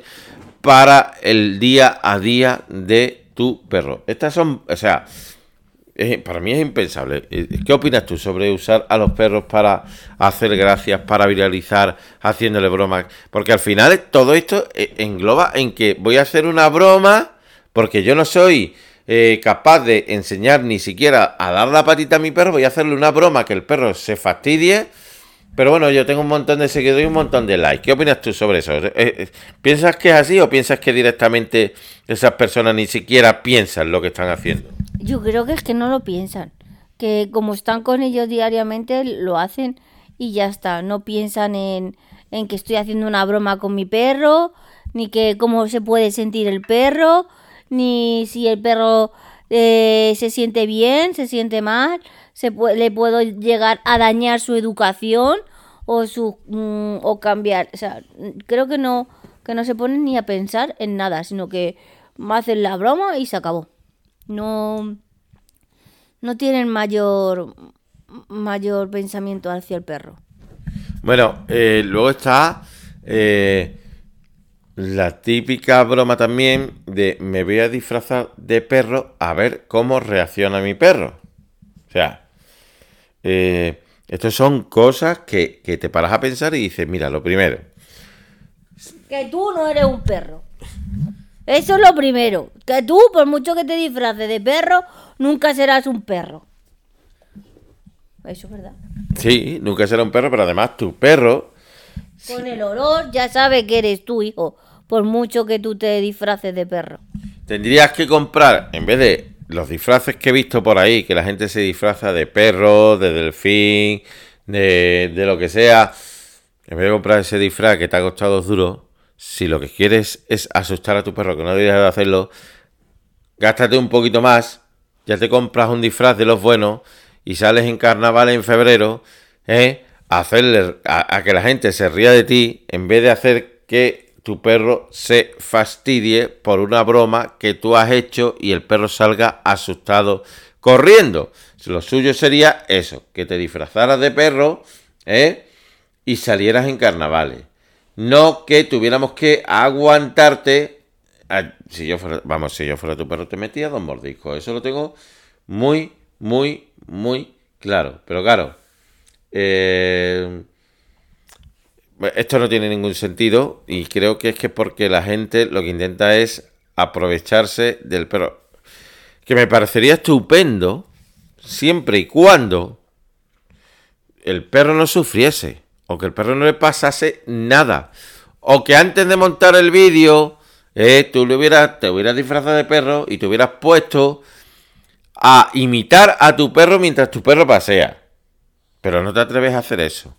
para 0.61 1.13
el 1.21 1.59
día 1.59 1.99
a 2.01 2.19
día 2.19 2.65
de 2.67 3.25
tu 3.33 3.67
perro. 3.67 4.03
Estas 4.07 4.33
son, 4.33 4.63
o 4.67 4.75
sea, 4.75 5.05
eh, 5.95 6.17
para 6.17 6.39
mí 6.39 6.51
es 6.51 6.59
impensable. 6.59 7.23
Eh, 7.31 7.47
¿Qué 7.65 7.73
opinas 7.73 8.05
tú 8.05 8.17
sobre 8.17 8.51
usar 8.51 8.85
a 8.89 8.97
los 8.97 9.11
perros 9.11 9.45
para 9.45 9.83
hacer 10.17 10.55
gracias, 10.55 11.01
para 11.01 11.25
viralizar, 11.25 11.97
haciéndole 12.21 12.69
bromas? 12.69 13.05
Porque 13.29 13.53
al 13.53 13.59
final 13.59 14.05
todo 14.11 14.33
esto 14.33 14.67
eh, 14.73 14.93
engloba 14.97 15.51
en 15.55 15.73
que 15.73 15.95
voy 15.99 16.17
a 16.17 16.23
hacer 16.23 16.45
una 16.45 16.69
broma 16.69 17.31
porque 17.73 18.03
yo 18.03 18.15
no 18.15 18.23
soy 18.23 18.73
eh, 19.07 19.39
capaz 19.43 19.81
de 19.81 20.05
enseñar 20.07 20.63
ni 20.63 20.79
siquiera 20.79 21.35
a 21.37 21.51
dar 21.51 21.67
la 21.67 21.85
patita 21.85 22.15
a 22.15 22.19
mi 22.19 22.31
perro, 22.31 22.53
voy 22.53 22.63
a 22.63 22.69
hacerle 22.69 22.95
una 22.95 23.11
broma 23.11 23.45
que 23.45 23.53
el 23.53 23.63
perro 23.63 23.93
se 23.93 24.15
fastidie. 24.15 24.87
Pero 25.55 25.71
bueno, 25.71 25.89
yo 25.91 26.05
tengo 26.05 26.21
un 26.21 26.27
montón 26.27 26.59
de 26.59 26.67
seguidores 26.67 27.03
y 27.03 27.07
un 27.07 27.13
montón 27.13 27.47
de 27.47 27.57
likes. 27.57 27.83
¿Qué 27.83 27.91
opinas 27.93 28.19
tú 28.19 28.33
sobre 28.33 28.59
eso? 28.59 28.73
Eh, 28.73 28.91
eh, 28.95 29.27
¿Piensas 29.61 29.95
que 29.95 30.09
es 30.09 30.15
así 30.15 30.39
o 30.39 30.49
piensas 30.49 30.79
que 30.79 30.91
directamente 30.91 31.73
esas 32.07 32.31
personas 32.33 32.75
ni 32.75 32.87
siquiera 32.87 33.41
piensan 33.41 33.91
lo 33.91 34.01
que 34.01 34.07
están 34.07 34.29
haciendo? 34.29 34.74
Yo 34.99 35.21
creo 35.21 35.45
que 35.45 35.53
es 35.53 35.63
que 35.63 35.73
no 35.73 35.89
lo 35.89 36.01
piensan. 36.01 36.51
Que 36.97 37.29
como 37.31 37.53
están 37.53 37.83
con 37.83 38.01
ellos 38.01 38.29
diariamente, 38.29 39.03
lo 39.03 39.37
hacen 39.37 39.79
y 40.17 40.31
ya 40.31 40.45
está. 40.47 40.81
No 40.81 41.01
piensan 41.01 41.55
en, 41.55 41.97
en 42.31 42.47
que 42.47 42.55
estoy 42.55 42.77
haciendo 42.77 43.07
una 43.07 43.25
broma 43.25 43.57
con 43.59 43.75
mi 43.75 43.85
perro, 43.85 44.53
ni 44.93 45.09
que 45.09 45.37
cómo 45.37 45.67
se 45.67 45.81
puede 45.81 46.11
sentir 46.11 46.47
el 46.47 46.61
perro, 46.61 47.27
ni 47.69 48.25
si 48.27 48.47
el 48.47 48.61
perro 48.61 49.11
eh, 49.49 50.13
se 50.17 50.29
siente 50.29 50.65
bien, 50.65 51.13
se 51.13 51.27
siente 51.27 51.61
mal, 51.61 51.99
se 52.33 52.51
pu- 52.53 52.73
le 52.75 52.91
puedo 52.91 53.21
llegar 53.21 53.81
a 53.83 53.97
dañar 53.97 54.39
su 54.39 54.55
educación 54.55 55.37
o 55.85 56.07
su 56.07 56.37
mm, 56.47 56.97
o 57.03 57.19
cambiar. 57.19 57.69
O 57.73 57.77
sea, 57.77 58.03
creo 58.47 58.67
que 58.67 58.77
no 58.77 59.07
que 59.43 59.53
no 59.53 59.63
se 59.63 59.75
ponen 59.75 60.03
ni 60.05 60.17
a 60.17 60.25
pensar 60.25 60.75
en 60.79 60.97
nada, 60.97 61.23
sino 61.23 61.49
que 61.49 61.77
hacen 62.29 62.63
la 62.63 62.77
broma 62.77 63.17
y 63.19 63.25
se 63.27 63.35
acabó. 63.35 63.67
No 64.27 64.97
no 66.21 66.37
tienen 66.37 66.67
mayor 66.67 67.55
mayor 68.27 68.89
pensamiento 68.89 69.49
hacia 69.51 69.77
el 69.77 69.83
perro. 69.83 70.17
Bueno, 71.01 71.45
eh, 71.47 71.83
luego 71.85 72.09
está 72.09 72.63
eh, 73.03 73.79
la 74.75 75.21
típica 75.21 75.83
broma 75.83 76.17
también 76.17 76.79
de 76.85 77.17
me 77.19 77.43
voy 77.43 77.59
a 77.59 77.69
disfrazar 77.69 78.31
de 78.37 78.61
perro 78.61 79.15
a 79.19 79.33
ver 79.33 79.65
cómo 79.67 79.99
reacciona 79.99 80.61
mi 80.61 80.73
perro. 80.73 81.19
O 81.87 81.91
sea, 81.91 82.27
eh, 83.23 83.81
estas 84.07 84.33
son 84.33 84.63
cosas 84.63 85.19
que, 85.19 85.61
que 85.63 85.77
te 85.77 85.89
paras 85.89 86.11
a 86.11 86.19
pensar 86.19 86.53
y 86.55 86.59
dices, 86.59 86.87
mira, 86.87 87.09
lo 87.09 87.23
primero, 87.23 87.59
Que 89.07 89.27
tú 89.31 89.51
no 89.55 89.67
eres 89.67 89.85
un 89.85 90.01
perro. 90.01 90.43
Eso 91.45 91.75
es 91.75 91.81
lo 91.81 91.93
primero. 91.95 92.49
Que 92.65 92.81
tú, 92.83 92.99
por 93.13 93.25
mucho 93.25 93.53
que 93.55 93.63
te 93.65 93.75
disfraces 93.75 94.27
de 94.27 94.41
perro, 94.41 94.81
nunca 95.19 95.53
serás 95.53 95.85
un 95.87 96.01
perro. 96.01 96.45
Eso 98.25 98.47
es 98.47 98.51
verdad. 98.53 98.71
sí, 99.17 99.59
nunca 99.61 99.85
será 99.85 100.01
un 100.03 100.11
perro, 100.11 100.31
pero 100.31 100.43
además 100.43 100.77
tu 100.77 100.95
perro, 100.95 101.53
Con 102.27 102.47
el 102.47 102.61
olor 102.63 103.11
ya 103.11 103.29
sabe 103.29 103.67
que 103.67 103.77
eres 103.77 104.03
tu 104.05 104.21
hijo. 104.23 104.57
Por 104.87 105.03
mucho 105.03 105.45
que 105.45 105.59
tú 105.59 105.75
te 105.77 105.99
disfraces 106.01 106.53
de 106.55 106.65
perro. 106.65 106.99
tendrías 107.45 107.91
que 107.91 108.07
comprar, 108.07 108.69
en 108.73 108.85
vez 108.85 108.99
de 108.99 109.29
los 109.47 109.69
disfraces 109.69 110.15
que 110.15 110.29
he 110.29 110.31
visto 110.31 110.63
por 110.63 110.79
ahí, 110.79 111.03
que 111.03 111.13
la 111.13 111.23
gente 111.23 111.47
se 111.49 111.59
disfraza 111.59 112.11
de 112.13 112.25
perro, 112.25 112.97
de 112.97 113.11
delfín, 113.13 114.01
de, 114.47 115.11
de 115.15 115.25
lo 115.25 115.37
que 115.37 115.49
sea, 115.49 115.91
en 116.67 116.77
vez 116.77 116.85
de 116.87 116.91
comprar 116.91 117.19
ese 117.19 117.37
disfraz 117.37 117.77
que 117.77 117.87
te 117.87 117.95
ha 117.97 118.01
costado 118.01 118.41
duro, 118.41 118.89
si 119.17 119.47
lo 119.47 119.59
que 119.59 119.69
quieres 119.69 120.25
es 120.29 120.49
asustar 120.53 120.97
a 120.97 121.03
tu 121.03 121.13
perro, 121.13 121.37
que 121.37 121.43
no 121.43 121.49
deberías 121.49 121.77
de 121.77 121.87
hacerlo, 121.87 122.29
gástate 123.37 123.77
un 123.77 123.89
poquito 123.89 124.21
más, 124.21 124.61
ya 125.05 125.17
te 125.17 125.29
compras 125.29 125.69
un 125.69 125.81
disfraz 125.81 126.17
de 126.17 126.25
los 126.25 126.41
buenos 126.41 126.81
y 127.23 127.35
sales 127.35 127.65
en 127.65 127.77
carnaval 127.77 128.29
en 128.29 128.43
febrero, 128.43 129.03
¿eh? 129.47 129.85
a, 130.09 130.19
hacerle, 130.19 130.77
a, 130.85 131.23
que 131.23 131.33
la 131.33 131.41
gente 131.41 131.71
se 131.71 131.89
ría 131.89 132.11
de 132.11 132.23
ti 132.23 132.65
en 132.67 132.87
vez 132.87 133.03
de 133.03 133.11
hacer 133.11 133.61
que 133.67 134.13
tu 134.23 134.41
perro 134.41 134.87
se 134.91 135.35
fastidie 135.39 136.29
por 136.29 136.59
una 136.59 136.83
broma 136.83 137.35
que 137.39 137.53
tú 137.53 137.75
has 137.75 137.91
hecho 137.91 138.35
y 138.39 138.51
el 138.51 138.63
perro 138.63 138.87
salga 138.87 139.41
asustado 139.43 140.23
corriendo. 140.59 141.31
Lo 141.65 141.81
suyo 141.81 142.13
sería 142.13 142.63
eso, 142.67 143.03
que 143.13 143.25
te 143.25 143.37
disfrazaras 143.37 143.99
de 143.99 144.11
perro 144.11 144.63
¿eh? 145.05 145.47
y 146.05 146.17
salieras 146.17 146.67
en 146.67 146.77
carnavales. 146.77 147.43
No 147.95 148.45
que 148.45 148.63
tuviéramos 148.63 149.13
que 149.13 149.43
aguantarte. 149.45 150.81
si 151.69 151.87
yo 151.87 151.97
fuera, 151.97 152.21
vamos, 152.23 152.53
si 152.53 152.65
yo 152.65 152.77
fuera 152.77 152.95
tu 152.95 153.07
perro, 153.07 153.27
te 153.27 153.37
metía 153.37 153.69
dos 153.69 153.81
mordiscos. 153.81 154.37
Eso 154.37 154.53
lo 154.53 154.61
tengo 154.61 154.95
muy, 155.47 155.93
muy, 156.19 156.69
muy 156.87 157.33
claro. 157.59 158.01
Pero 158.05 158.21
claro, 158.21 158.55
eh, 159.31 160.43
esto 162.15 162.39
no 162.39 162.49
tiene 162.49 162.69
ningún 162.69 162.93
sentido 162.93 163.63
y 163.67 163.85
creo 163.85 164.17
que 164.17 164.29
es 164.29 164.35
que 164.35 164.49
porque 164.49 164.89
la 164.89 165.03
gente 165.03 165.45
lo 165.45 165.61
que 165.61 165.69
intenta 165.69 166.17
es 166.17 166.49
aprovecharse 166.75 167.79
del 167.83 168.07
perro. 168.07 168.41
Que 169.23 169.35
me 169.35 169.47
parecería 169.47 169.95
estupendo 169.95 170.87
siempre 171.39 171.97
y 171.99 172.05
cuando 172.05 172.81
el 174.23 174.43
perro 174.43 174.73
no 174.73 174.87
sufriese 174.87 175.64
o 175.87 175.97
que 175.97 176.05
el 176.05 176.13
perro 176.13 176.35
no 176.35 176.45
le 176.45 176.53
pasase 176.53 177.23
nada. 177.27 177.91
O 178.39 178.63
que 178.63 178.75
antes 178.75 179.07
de 179.07 179.15
montar 179.15 179.55
el 179.55 179.71
vídeo, 179.71 180.37
eh, 180.75 181.09
tú 181.11 181.25
le 181.25 181.35
hubieras, 181.35 181.79
te 181.79 181.89
hubieras 181.89 182.15
disfrazado 182.15 182.55
de 182.55 182.65
perro 182.65 183.05
y 183.07 183.17
te 183.17 183.27
hubieras 183.27 183.51
puesto 183.61 184.21
a 185.15 185.49
imitar 185.53 186.17
a 186.19 186.35
tu 186.35 186.51
perro 186.51 186.77
mientras 186.79 187.09
tu 187.09 187.23
perro 187.23 187.47
pasea. 187.47 188.01
Pero 188.81 189.01
no 189.01 189.13
te 189.13 189.19
atreves 189.19 189.53
a 189.53 189.59
hacer 189.59 189.79
eso. 189.79 190.15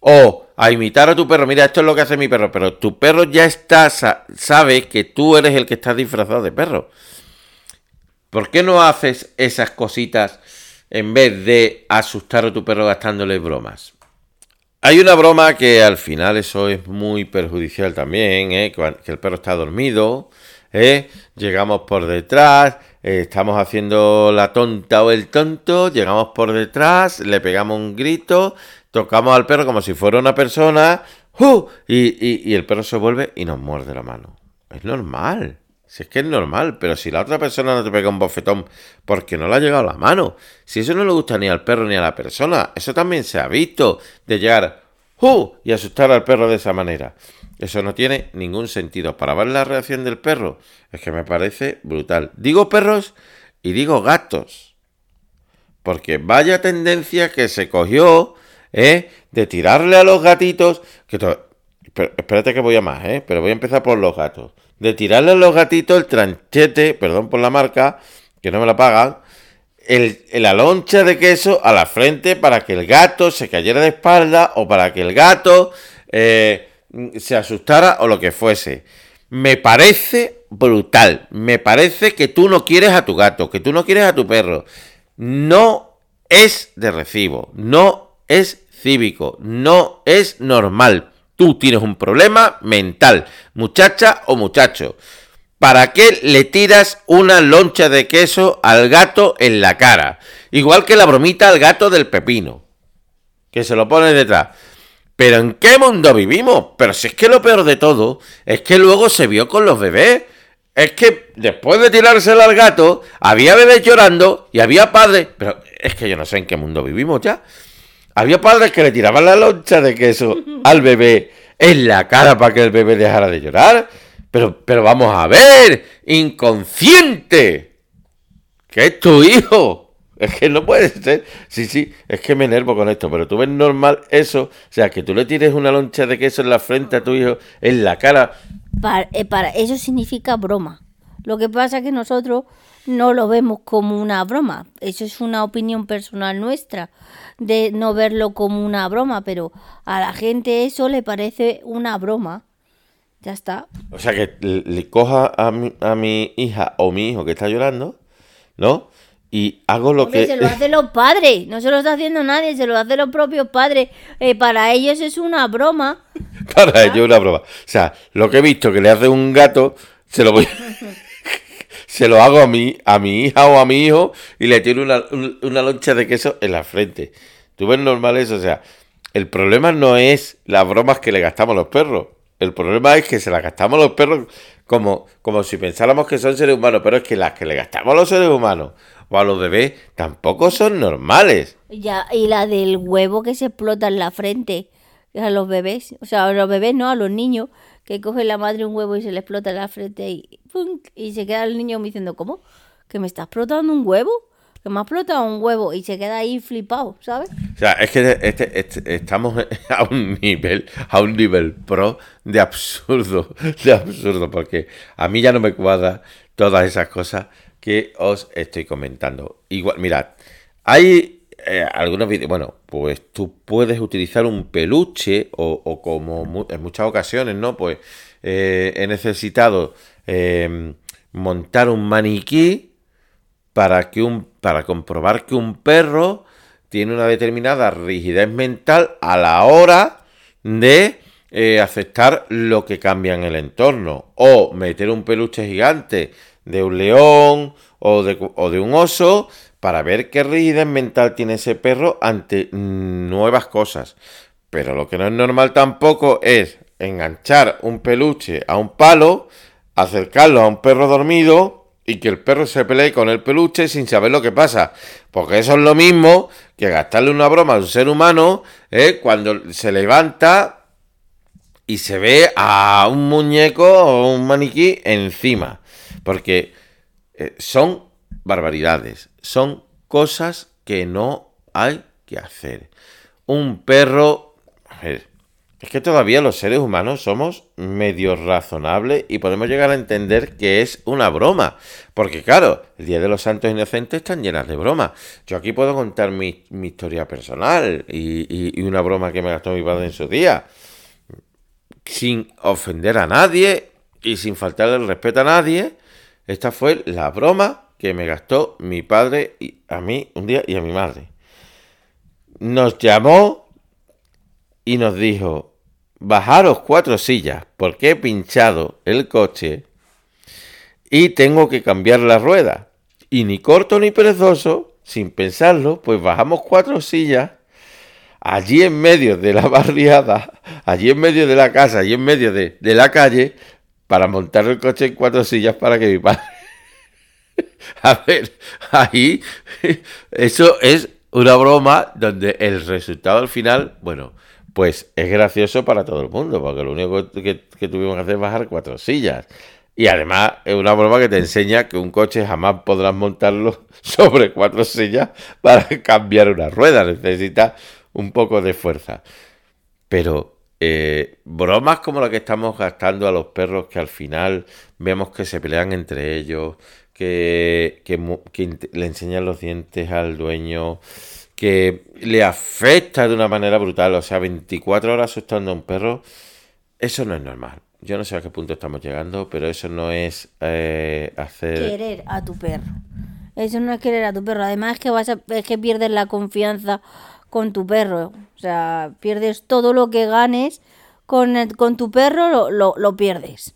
O 0.00 0.46
a 0.56 0.70
imitar 0.70 1.08
a 1.08 1.16
tu 1.16 1.26
perro. 1.26 1.46
Mira, 1.46 1.64
esto 1.64 1.80
es 1.80 1.86
lo 1.86 1.94
que 1.94 2.02
hace 2.02 2.16
mi 2.16 2.28
perro. 2.28 2.52
Pero 2.52 2.74
tu 2.74 2.98
perro 2.98 3.24
ya 3.24 3.44
está, 3.44 3.90
sabe 3.90 4.86
que 4.86 5.04
tú 5.04 5.36
eres 5.36 5.54
el 5.54 5.66
que 5.66 5.74
está 5.74 5.94
disfrazado 5.94 6.42
de 6.42 6.52
perro. 6.52 6.90
¿Por 8.30 8.50
qué 8.50 8.62
no 8.62 8.82
haces 8.82 9.32
esas 9.38 9.70
cositas 9.70 10.38
en 10.90 11.14
vez 11.14 11.44
de 11.44 11.86
asustar 11.88 12.44
a 12.44 12.52
tu 12.52 12.64
perro 12.64 12.86
gastándole 12.86 13.38
bromas? 13.38 13.95
Hay 14.86 15.00
una 15.00 15.16
broma 15.16 15.56
que 15.56 15.82
al 15.82 15.96
final 15.96 16.36
eso 16.36 16.68
es 16.68 16.86
muy 16.86 17.24
perjudicial 17.24 17.92
también, 17.92 18.52
¿eh? 18.52 18.70
que 18.70 19.10
el 19.10 19.18
perro 19.18 19.34
está 19.34 19.56
dormido, 19.56 20.30
¿eh? 20.72 21.10
llegamos 21.34 21.80
por 21.88 22.06
detrás, 22.06 22.76
eh, 23.02 23.22
estamos 23.22 23.58
haciendo 23.58 24.30
la 24.32 24.52
tonta 24.52 25.02
o 25.02 25.10
el 25.10 25.26
tonto, 25.26 25.88
llegamos 25.88 26.28
por 26.36 26.52
detrás, 26.52 27.18
le 27.18 27.40
pegamos 27.40 27.76
un 27.76 27.96
grito, 27.96 28.54
tocamos 28.92 29.34
al 29.34 29.44
perro 29.44 29.66
como 29.66 29.82
si 29.82 29.92
fuera 29.92 30.20
una 30.20 30.36
persona, 30.36 31.02
y, 31.88 32.48
y 32.48 32.54
el 32.54 32.64
perro 32.64 32.84
se 32.84 32.96
vuelve 32.96 33.32
y 33.34 33.44
nos 33.44 33.58
muerde 33.58 33.92
la 33.92 34.04
mano. 34.04 34.36
Es 34.70 34.84
normal. 34.84 35.58
Si 35.86 36.02
es 36.02 36.08
que 36.08 36.18
es 36.18 36.24
normal, 36.24 36.78
pero 36.78 36.96
si 36.96 37.10
la 37.10 37.20
otra 37.20 37.38
persona 37.38 37.74
no 37.74 37.84
te 37.84 37.90
pega 37.90 38.08
un 38.08 38.18
bofetón 38.18 38.66
porque 39.04 39.38
no 39.38 39.46
le 39.46 39.54
ha 39.54 39.60
llegado 39.60 39.84
la 39.84 39.94
mano, 39.94 40.36
si 40.64 40.80
eso 40.80 40.94
no 40.94 41.04
le 41.04 41.12
gusta 41.12 41.38
ni 41.38 41.48
al 41.48 41.62
perro 41.62 41.84
ni 41.84 41.94
a 41.94 42.00
la 42.00 42.14
persona, 42.14 42.72
eso 42.74 42.92
también 42.92 43.22
se 43.22 43.38
ha 43.38 43.46
visto 43.46 44.00
de 44.26 44.38
llegar 44.38 44.82
¡uh! 45.20 45.54
y 45.62 45.72
asustar 45.72 46.10
al 46.10 46.24
perro 46.24 46.48
de 46.48 46.56
esa 46.56 46.72
manera. 46.72 47.14
Eso 47.58 47.82
no 47.82 47.94
tiene 47.94 48.30
ningún 48.32 48.68
sentido. 48.68 49.16
Para 49.16 49.34
ver 49.34 49.46
la 49.46 49.64
reacción 49.64 50.04
del 50.04 50.18
perro, 50.18 50.58
es 50.92 51.00
que 51.00 51.12
me 51.12 51.24
parece 51.24 51.78
brutal. 51.84 52.32
Digo 52.36 52.68
perros 52.68 53.14
y 53.62 53.72
digo 53.72 54.02
gatos. 54.02 54.76
Porque 55.82 56.18
vaya 56.18 56.60
tendencia 56.60 57.32
que 57.32 57.48
se 57.48 57.68
cogió, 57.68 58.34
¿eh? 58.72 59.10
De 59.30 59.46
tirarle 59.46 59.96
a 59.96 60.04
los 60.04 60.22
gatitos. 60.22 60.82
Que 61.06 61.16
espérate 61.94 62.52
que 62.52 62.60
voy 62.60 62.76
a 62.76 62.82
más, 62.82 63.04
¿eh? 63.06 63.24
Pero 63.26 63.40
voy 63.40 63.50
a 63.50 63.54
empezar 63.54 63.82
por 63.82 63.96
los 63.96 64.14
gatos 64.14 64.52
de 64.78 64.94
tirarle 64.94 65.32
a 65.32 65.34
los 65.34 65.54
gatitos 65.54 65.98
el 65.98 66.06
tranchete, 66.06 66.94
perdón 66.94 67.28
por 67.28 67.40
la 67.40 67.50
marca, 67.50 68.00
que 68.42 68.50
no 68.50 68.60
me 68.60 68.66
la 68.66 68.76
pagan, 68.76 69.18
el, 69.86 70.24
la 70.32 70.52
loncha 70.52 71.04
de 71.04 71.18
queso 71.18 71.60
a 71.64 71.72
la 71.72 71.86
frente 71.86 72.36
para 72.36 72.64
que 72.64 72.74
el 72.74 72.86
gato 72.86 73.30
se 73.30 73.48
cayera 73.48 73.80
de 73.80 73.88
espalda 73.88 74.52
o 74.56 74.66
para 74.66 74.92
que 74.92 75.00
el 75.00 75.14
gato 75.14 75.72
eh, 76.10 76.68
se 77.18 77.36
asustara 77.36 77.98
o 78.00 78.08
lo 78.08 78.18
que 78.18 78.32
fuese. 78.32 78.84
Me 79.28 79.56
parece 79.56 80.36
brutal. 80.50 81.28
Me 81.30 81.58
parece 81.58 82.14
que 82.14 82.28
tú 82.28 82.48
no 82.48 82.64
quieres 82.64 82.90
a 82.90 83.04
tu 83.04 83.14
gato, 83.14 83.50
que 83.50 83.60
tú 83.60 83.72
no 83.72 83.84
quieres 83.84 84.04
a 84.04 84.14
tu 84.14 84.26
perro. 84.26 84.64
No 85.16 86.00
es 86.28 86.72
de 86.76 86.90
recibo, 86.90 87.50
no 87.54 88.18
es 88.28 88.64
cívico, 88.70 89.38
no 89.40 90.02
es 90.04 90.40
normal. 90.40 91.12
Tú 91.36 91.58
tienes 91.58 91.82
un 91.82 91.96
problema 91.96 92.56
mental, 92.62 93.26
muchacha 93.54 94.22
o 94.26 94.36
muchacho. 94.36 94.96
¿Para 95.58 95.92
qué 95.92 96.18
le 96.22 96.44
tiras 96.44 97.02
una 97.06 97.40
loncha 97.40 97.88
de 97.88 98.06
queso 98.08 98.60
al 98.62 98.88
gato 98.88 99.34
en 99.38 99.60
la 99.60 99.78
cara? 99.78 100.18
Igual 100.50 100.84
que 100.84 100.96
la 100.96 101.06
bromita 101.06 101.48
al 101.48 101.58
gato 101.58 101.88
del 101.88 102.06
pepino. 102.06 102.64
Que 103.50 103.64
se 103.64 103.76
lo 103.76 103.88
pone 103.88 104.12
detrás. 104.12 104.48
¿Pero 105.14 105.36
en 105.36 105.54
qué 105.54 105.78
mundo 105.78 106.12
vivimos? 106.12 106.68
Pero 106.76 106.92
si 106.92 107.08
es 107.08 107.14
que 107.14 107.28
lo 107.28 107.40
peor 107.40 107.64
de 107.64 107.76
todo 107.76 108.20
es 108.44 108.60
que 108.60 108.78
luego 108.78 109.08
se 109.08 109.26
vio 109.26 109.48
con 109.48 109.64
los 109.64 109.78
bebés. 109.78 110.24
Es 110.74 110.92
que 110.92 111.32
después 111.36 111.80
de 111.80 111.90
tirárselo 111.90 112.42
al 112.42 112.54
gato, 112.54 113.02
había 113.18 113.54
bebés 113.54 113.82
llorando 113.82 114.50
y 114.52 114.60
había 114.60 114.92
padres. 114.92 115.28
Pero 115.38 115.62
es 115.78 115.94
que 115.94 116.08
yo 116.08 116.16
no 116.16 116.26
sé 116.26 116.36
en 116.36 116.46
qué 116.46 116.58
mundo 116.58 116.82
vivimos 116.82 117.22
ya. 117.22 117.42
Había 118.16 118.40
padres 118.40 118.72
que 118.72 118.82
le 118.82 118.92
tiraban 118.92 119.26
la 119.26 119.36
loncha 119.36 119.82
de 119.82 119.94
queso 119.94 120.36
al 120.64 120.80
bebé 120.80 121.30
en 121.58 121.86
la 121.86 122.08
cara 122.08 122.36
para 122.36 122.54
que 122.54 122.64
el 122.64 122.70
bebé 122.70 122.96
dejara 122.96 123.28
de 123.28 123.42
llorar. 123.42 123.88
Pero, 124.30 124.64
pero 124.64 124.82
vamos 124.82 125.14
a 125.14 125.26
ver, 125.26 125.84
inconsciente, 126.06 127.76
que 128.68 128.86
es 128.86 129.00
tu 129.00 129.22
hijo. 129.22 129.94
Es 130.16 130.34
que 130.34 130.48
no 130.48 130.64
puede 130.64 130.88
ser. 130.88 131.26
Sí, 131.48 131.66
sí, 131.66 131.92
es 132.08 132.20
que 132.22 132.34
me 132.34 132.46
enervo 132.46 132.74
con 132.74 132.88
esto, 132.88 133.10
pero 133.10 133.28
tú 133.28 133.36
ves 133.36 133.50
normal 133.50 134.00
eso. 134.08 134.44
O 134.44 134.50
sea, 134.70 134.88
que 134.88 135.02
tú 135.02 135.14
le 135.14 135.26
tires 135.26 135.52
una 135.52 135.70
loncha 135.70 136.06
de 136.06 136.18
queso 136.18 136.40
en 136.40 136.48
la 136.48 136.58
frente 136.58 136.96
a 136.96 137.04
tu 137.04 137.12
hijo, 137.12 137.36
en 137.60 137.84
la 137.84 137.98
cara. 137.98 138.32
Para, 138.80 139.10
eh, 139.12 139.26
para 139.26 139.50
eso 139.50 139.76
significa 139.76 140.36
broma. 140.36 140.80
Lo 141.22 141.36
que 141.36 141.50
pasa 141.50 141.78
es 141.78 141.84
que 141.84 141.92
nosotros 141.92 142.44
no 142.86 143.12
lo 143.12 143.28
vemos 143.28 143.60
como 143.64 144.00
una 144.00 144.24
broma. 144.24 144.66
Eso 144.80 145.04
es 145.04 145.20
una 145.20 145.44
opinión 145.44 145.86
personal 145.86 146.40
nuestra, 146.40 146.90
de 147.38 147.70
no 147.72 147.94
verlo 147.94 148.30
como 148.30 148.64
una 148.64 148.88
broma, 148.88 149.22
pero 149.22 149.52
a 149.84 150.00
la 150.00 150.12
gente 150.12 150.64
eso 150.64 150.88
le 150.88 151.02
parece 151.02 151.60
una 151.64 151.98
broma. 151.98 152.44
Ya 153.20 153.32
está. 153.32 153.66
O 153.90 153.98
sea, 153.98 154.14
que 154.14 154.36
le 154.40 154.88
coja 154.88 155.32
a 155.36 155.50
mi, 155.50 155.72
a 155.80 155.94
mi 155.94 156.32
hija 156.36 156.74
o 156.78 156.92
mi 156.92 157.10
hijo 157.10 157.24
que 157.24 157.32
está 157.32 157.48
llorando, 157.48 157.98
¿no? 158.56 158.88
Y 159.30 159.62
hago 159.66 159.92
lo 159.92 160.08
que... 160.08 160.26
Se 160.26 160.36
lo 160.36 160.46
hacen 160.46 160.70
los 160.70 160.90
padres, 160.90 161.46
no 161.48 161.60
se 161.60 161.70
lo 161.70 161.78
está 161.78 161.94
haciendo 161.94 162.22
nadie, 162.22 162.56
se 162.56 162.66
lo 162.66 162.76
hacen 162.76 162.98
los 162.98 163.10
propios 163.10 163.48
padres. 163.48 163.88
Eh, 164.20 164.34
para 164.34 164.72
ellos 164.72 165.00
es 165.00 165.18
una 165.18 165.48
broma. 165.48 166.04
para 166.54 166.84
ellos 166.84 166.98
es 166.98 167.04
una 167.04 167.18
broma. 167.18 167.38
O 167.38 167.44
sea, 167.66 167.92
lo 168.12 168.30
que 168.30 168.38
he 168.38 168.42
visto 168.42 168.72
que 168.72 168.80
le 168.80 168.90
hace 168.90 169.08
un 169.08 169.32
gato, 169.32 169.74
se 170.08 170.24
lo 170.24 170.32
voy... 170.32 170.46
se 171.86 172.08
lo 172.08 172.20
hago 172.20 172.40
a 172.40 172.46
mi, 172.46 172.76
a 172.84 172.98
mi 172.98 173.24
hija 173.24 173.46
o 173.46 173.58
a 173.58 173.66
mi 173.66 173.86
hijo 173.86 174.12
y 174.38 174.46
le 174.46 174.60
tiro 174.60 174.82
una, 174.82 175.04
una 175.42 175.62
loncha 175.62 175.94
de 175.94 176.06
queso 176.06 176.36
en 176.40 176.52
la 176.52 176.64
frente. 176.64 177.12
¿Tú 177.54 177.66
ves 177.66 177.78
normal 177.78 178.16
eso? 178.16 178.36
O 178.36 178.40
sea, 178.40 178.62
el 179.14 179.28
problema 179.28 179.72
no 179.72 179.96
es 179.96 180.38
las 180.44 180.68
bromas 180.68 181.00
que 181.00 181.12
le 181.12 181.20
gastamos 181.20 181.54
a 181.54 181.56
los 181.56 181.68
perros. 181.68 182.08
El 182.38 182.52
problema 182.52 182.96
es 182.96 183.08
que 183.08 183.18
se 183.18 183.30
las 183.30 183.42
gastamos 183.42 183.78
a 183.78 183.84
los 183.84 183.92
perros 183.92 184.26
como, 184.66 185.06
como 185.22 185.42
si 185.42 185.56
pensáramos 185.56 186.06
que 186.06 186.18
son 186.18 186.36
seres 186.36 186.56
humanos, 186.56 186.82
pero 186.84 186.98
es 186.98 187.02
que 187.02 187.16
las 187.16 187.32
que 187.32 187.46
le 187.46 187.54
gastamos 187.54 187.94
a 187.94 187.96
los 187.96 188.08
seres 188.08 188.28
humanos 188.28 188.72
o 189.08 189.18
a 189.18 189.24
los 189.24 189.38
bebés 189.38 189.72
tampoco 189.94 190.50
son 190.50 190.80
normales. 190.80 191.56
Ya, 191.70 192.06
y 192.12 192.26
la 192.26 192.46
del 192.46 192.76
huevo 192.76 193.22
que 193.22 193.34
se 193.34 193.46
explota 193.46 193.88
en 193.88 193.98
la 193.98 194.10
frente 194.10 194.68
a 195.18 195.30
los 195.30 195.48
bebés, 195.48 195.94
o 196.00 196.06
sea, 196.06 196.26
a 196.26 196.32
los 196.32 196.48
bebés 196.48 196.74
no, 196.74 196.88
a 196.88 196.94
los 196.94 197.10
niños, 197.10 197.48
que 197.84 198.00
coge 198.00 198.24
la 198.24 198.36
madre 198.36 198.64
un 198.64 198.74
huevo 198.74 198.96
y 198.96 199.02
se 199.02 199.12
le 199.12 199.20
explota 199.20 199.52
la 199.52 199.68
frente 199.68 200.10
y, 200.10 200.40
y 200.94 201.12
se 201.12 201.26
queda 201.26 201.44
el 201.44 201.56
niño 201.56 201.78
diciendo, 201.80 202.14
¿cómo? 202.14 202.40
¿Que 202.88 202.98
me 202.98 203.06
está 203.06 203.22
explotando 203.22 203.72
un 203.72 203.86
huevo? 203.86 204.10
Que 204.62 204.70
me 204.70 204.80
ha 204.80 204.82
explotado 204.82 205.24
un 205.24 205.40
huevo 205.42 205.72
y 205.72 205.84
se 205.84 205.96
queda 205.98 206.18
ahí 206.18 206.40
flipado, 206.40 206.96
¿sabes? 207.00 207.30
O 207.54 207.58
sea, 207.58 207.72
es 207.72 207.90
que 207.90 208.18
este, 208.22 208.58
este, 208.58 208.94
estamos 208.94 209.34
a 209.68 209.84
un 209.84 210.18
nivel, 210.20 210.68
a 210.88 211.00
un 211.00 211.16
nivel 211.16 211.54
pro 211.54 211.98
de 212.24 212.40
absurdo, 212.40 213.34
de 213.64 213.72
absurdo, 213.72 214.30
porque 214.30 214.66
a 214.96 215.08
mí 215.08 215.22
ya 215.22 215.32
no 215.32 215.40
me 215.40 215.54
cuadra 215.54 216.02
todas 216.34 216.66
esas 216.66 216.88
cosas 216.88 217.26
que 217.60 217.92
os 217.98 218.28
estoy 218.34 218.64
comentando. 218.64 219.42
Igual, 219.48 219.78
mirad, 219.78 220.06
hay 220.64 221.15
eh, 221.44 221.66
algunos 221.72 222.08
vídeos, 222.08 222.28
bueno, 222.28 222.54
pues 222.66 223.12
tú 223.12 223.34
puedes 223.44 223.80
utilizar 223.80 224.24
un 224.26 224.44
peluche 224.48 225.28
o, 225.32 225.80
como 225.82 226.46
en 226.48 226.62
muchas 226.62 226.86
ocasiones, 226.86 227.34
¿no? 227.36 227.56
Pues 227.56 227.78
eh, 228.22 228.72
he 228.76 228.86
necesitado 228.86 229.74
eh, 230.06 230.74
montar 231.12 231.68
un 231.68 231.88
maniquí 231.88 232.72
para, 233.52 233.90
que 233.90 234.02
un, 234.02 234.26
para 234.40 234.64
comprobar 234.64 235.26
que 235.26 235.34
un 235.34 235.54
perro 235.54 236.24
tiene 236.68 236.94
una 236.94 237.06
determinada 237.06 237.70
rigidez 237.70 238.28
mental 238.28 238.96
a 239.00 239.16
la 239.16 239.44
hora 239.44 240.00
de 240.42 241.00
eh, 241.30 241.60
aceptar 241.60 242.26
lo 242.28 242.64
que 242.64 242.78
cambia 242.78 243.14
en 243.14 243.24
el 243.24 243.36
entorno. 243.36 244.12
O 244.14 244.52
meter 244.52 244.90
un 244.90 245.02
peluche 245.02 245.46
gigante 245.46 246.12
de 246.44 246.62
un 246.62 246.78
león 246.78 247.54
o 247.78 248.02
de, 248.02 248.16
o 248.20 248.50
de 248.50 248.60
un 248.60 248.74
oso 248.74 249.28
para 249.66 249.82
ver 249.82 250.10
qué 250.10 250.22
rigidez 250.22 250.64
mental 250.64 251.16
tiene 251.16 251.34
ese 251.34 251.56
perro 251.56 251.98
ante 252.00 252.50
nuevas 252.52 253.46
cosas. 253.48 253.96
Pero 254.48 254.76
lo 254.76 254.88
que 254.88 254.96
no 254.96 255.08
es 255.08 255.12
normal 255.12 255.52
tampoco 255.52 256.20
es 256.22 256.58
enganchar 256.78 257.58
un 257.62 257.80
peluche 257.80 258.44
a 258.46 258.58
un 258.58 258.76
palo, 258.76 259.26
acercarlo 259.74 260.42
a 260.42 260.46
un 260.46 260.62
perro 260.62 260.86
dormido 260.86 261.72
y 261.84 261.96
que 261.96 262.06
el 262.06 262.20
perro 262.20 262.46
se 262.46 262.64
pelee 262.64 262.92
con 262.92 263.08
el 263.08 263.24
peluche 263.24 263.66
sin 263.66 263.88
saber 263.88 264.12
lo 264.12 264.22
que 264.22 264.30
pasa. 264.30 264.72
Porque 265.10 265.40
eso 265.40 265.54
es 265.54 265.58
lo 265.58 265.74
mismo 265.74 266.28
que 266.56 266.68
gastarle 266.68 267.10
una 267.10 267.26
broma 267.26 267.54
a 267.54 267.58
un 267.58 267.66
ser 267.66 267.88
humano 267.88 268.44
¿eh? 268.70 269.00
cuando 269.02 269.52
se 269.52 269.72
levanta 269.72 270.66
y 271.66 271.78
se 271.78 271.98
ve 271.98 272.30
a 272.36 272.86
un 272.88 273.08
muñeco 273.08 273.64
o 273.68 274.14
un 274.14 274.28
maniquí 274.28 274.80
encima. 274.84 275.58
Porque 276.04 276.54
eh, 277.14 277.34
son 277.38 277.85
barbaridades, 278.26 279.08
son 279.22 279.62
cosas 279.86 280.48
que 280.64 280.84
no 280.84 281.30
hay 281.54 281.84
que 282.04 282.18
hacer. 282.18 282.68
Un 283.24 283.62
perro... 283.62 284.34
Es 285.58 285.70
que 285.70 285.80
todavía 285.80 286.20
los 286.20 286.36
seres 286.36 286.58
humanos 286.58 287.02
somos 287.02 287.44
medio 287.56 288.14
razonables 288.14 289.06
y 289.08 289.20
podemos 289.20 289.48
llegar 289.48 289.70
a 289.70 289.74
entender 289.74 290.36
que 290.36 290.60
es 290.60 290.82
una 290.84 291.08
broma. 291.08 291.56
Porque 291.94 292.22
claro, 292.22 292.62
el 292.76 292.84
Día 292.84 293.00
de 293.00 293.08
los 293.08 293.22
Santos 293.22 293.50
Inocentes 293.50 293.98
están 293.98 294.22
llenas 294.22 294.46
de 294.46 294.54
bromas. 294.54 294.90
Yo 295.26 295.36
aquí 295.38 295.52
puedo 295.52 295.74
contar 295.74 296.10
mi, 296.10 296.44
historia 296.50 297.08
personal 297.08 297.86
y, 297.88 298.60
y, 298.60 298.62
una 298.62 298.82
broma 298.82 299.12
que 299.12 299.22
me 299.22 299.30
gastó 299.30 299.52
mi 299.52 299.62
padre 299.62 299.86
en 299.86 299.92
su 299.92 300.06
día. 300.08 300.44
Sin 301.84 302.30
ofender 302.42 302.98
a 302.98 303.06
nadie 303.06 303.70
y 304.02 304.18
sin 304.18 304.36
faltarle 304.36 304.76
el 304.76 304.86
respeto 304.86 305.20
a 305.20 305.24
nadie. 305.24 305.72
Esta 306.26 306.52
fue 306.52 306.82
la 306.84 307.10
broma 307.10 307.65
que 307.78 307.94
me 307.94 308.06
gastó 308.06 308.56
mi 308.58 308.82
padre 308.82 309.36
y 309.38 309.58
a 309.68 309.80
mí 309.80 310.10
un 310.14 310.26
día 310.26 310.42
y 310.46 310.56
a 310.56 310.60
mi 310.60 310.72
madre. 310.72 311.08
Nos 312.38 312.78
llamó 312.78 313.48
y 314.64 314.78
nos 314.78 314.94
dijo, 314.96 315.54
bajaros 315.98 316.60
cuatro 316.60 316.98
sillas 316.98 317.46
porque 317.56 317.90
he 317.90 317.96
pinchado 317.96 318.80
el 318.84 319.08
coche 319.08 319.64
y 320.90 321.10
tengo 321.10 321.48
que 321.48 321.62
cambiar 321.62 322.00
la 322.00 322.18
rueda. 322.18 322.68
Y 323.08 323.24
ni 323.24 323.38
corto 323.38 323.78
ni 323.78 323.90
perezoso, 323.90 324.76
sin 324.82 325.10
pensarlo, 325.10 325.80
pues 325.82 326.00
bajamos 326.00 326.42
cuatro 326.42 326.80
sillas 326.80 327.30
allí 328.20 328.62
en 328.62 328.80
medio 328.80 329.16
de 329.16 329.32
la 329.32 329.42
barriada, 329.48 330.40
allí 330.64 330.90
en 330.90 330.98
medio 330.98 331.26
de 331.26 331.36
la 331.36 331.52
casa, 331.52 331.80
allí 331.80 331.94
en 331.94 332.04
medio 332.04 332.32
de, 332.32 332.56
de 332.60 332.74
la 332.74 332.90
calle, 332.90 333.36
para 333.86 334.08
montar 334.08 334.46
el 334.46 334.58
coche 334.58 334.86
en 334.86 334.94
cuatro 334.94 335.24
sillas 335.24 335.56
para 335.56 335.78
que 335.78 335.86
mi 335.86 335.98
padre... 335.98 336.20
A 337.82 338.02
ver, 338.06 338.32
ahí, 338.70 339.22
eso 340.10 340.60
es 340.60 340.88
una 341.10 341.36
broma 341.36 341.92
donde 341.94 342.36
el 342.40 342.64
resultado 342.66 343.18
al 343.18 343.28
final, 343.28 343.76
bueno, 343.80 344.12
pues 344.52 344.90
es 344.96 345.10
gracioso 345.10 345.64
para 345.64 345.84
todo 345.84 346.00
el 346.00 346.08
mundo, 346.08 346.42
porque 346.42 346.62
lo 346.62 346.72
único 346.72 347.10
que, 347.10 347.34
tuvimos 347.68 347.94
que 347.94 348.00
hacer 348.00 348.14
es 348.14 348.20
bajar 348.20 348.48
cuatro 348.48 348.78
sillas. 348.78 349.26
Y 349.74 349.88
además 349.88 350.32
es 350.46 350.54
una 350.54 350.72
broma 350.72 350.98
que 350.98 351.10
te 351.10 351.18
enseña 351.18 351.68
que 351.68 351.76
un 351.76 351.90
coche 351.90 352.26
jamás 352.26 352.62
podrás 352.64 352.94
montarlo 352.94 353.66
sobre 353.82 354.32
cuatro 354.32 354.64
sillas 354.64 355.10
para 355.42 355.68
cambiar 355.82 356.30
una 356.30 356.48
rueda. 356.48 356.84
Necesita 356.84 357.54
un 357.92 358.12
poco 358.12 358.40
de 358.40 358.54
fuerza. 358.54 359.02
Pero 359.88 360.36
eh, 360.58 361.18
bromas 361.24 361.80
como 361.80 362.00
la 362.00 362.08
que 362.08 362.16
estamos 362.16 362.56
gastando 362.56 363.06
a 363.06 363.12
los 363.12 363.26
perros 363.26 363.66
que 363.66 363.78
al 363.78 363.88
final 363.88 364.46
vemos 364.78 365.10
que 365.10 365.26
se 365.26 365.40
pelean 365.40 365.72
entre 365.74 366.16
ellos, 366.16 366.56
que, 366.96 367.82
que 367.84 368.68
le 368.72 368.86
enseñan 368.86 369.24
los 369.24 369.40
dientes 369.40 369.90
al 369.90 370.16
dueño 370.16 370.80
que 371.34 371.84
le 372.00 372.24
afecta 372.24 373.06
de 373.06 373.14
una 373.14 373.28
manera 373.28 373.58
brutal. 373.58 373.94
O 373.94 374.02
sea, 374.02 374.18
24 374.18 374.94
horas 374.94 375.10
asustando 375.10 375.50
a 375.50 375.54
un 375.54 375.62
perro, 375.62 376.02
eso 376.78 377.04
no 377.04 377.14
es 377.14 377.22
normal. 377.22 377.60
Yo 377.82 377.98
no 377.98 378.04
sé 378.04 378.16
a 378.16 378.22
qué 378.22 378.30
punto 378.30 378.54
estamos 378.54 378.80
llegando, 378.80 379.28
pero 379.28 379.46
eso 379.46 379.68
no 379.68 379.92
es 379.92 380.30
eh, 380.40 381.12
hacer... 381.16 381.58
Querer 381.58 382.04
a 382.06 382.24
tu 382.24 382.34
perro. 382.36 382.72
Eso 383.36 383.60
no 383.60 383.72
es 383.72 383.80
querer 383.80 384.04
a 384.04 384.14
tu 384.14 384.24
perro. 384.24 384.42
Además 384.42 384.74
es 384.74 384.80
que, 384.80 384.90
vas 384.90 385.10
a, 385.10 385.20
es 385.28 385.44
que 385.44 385.58
pierdes 385.58 385.90
la 385.90 386.06
confianza 386.06 386.80
con 387.28 387.52
tu 387.52 387.66
perro. 387.66 388.12
O 388.34 388.38
sea, 388.38 388.92
pierdes 389.00 389.42
todo 389.46 389.74
lo 389.74 389.90
que 389.90 390.06
ganes 390.06 390.62
con, 391.04 391.36
con 391.50 391.76
tu 391.76 391.90
perro, 391.90 392.30
lo, 392.30 392.50
lo, 392.50 392.74
lo, 392.78 392.96
pierdes. 392.96 393.54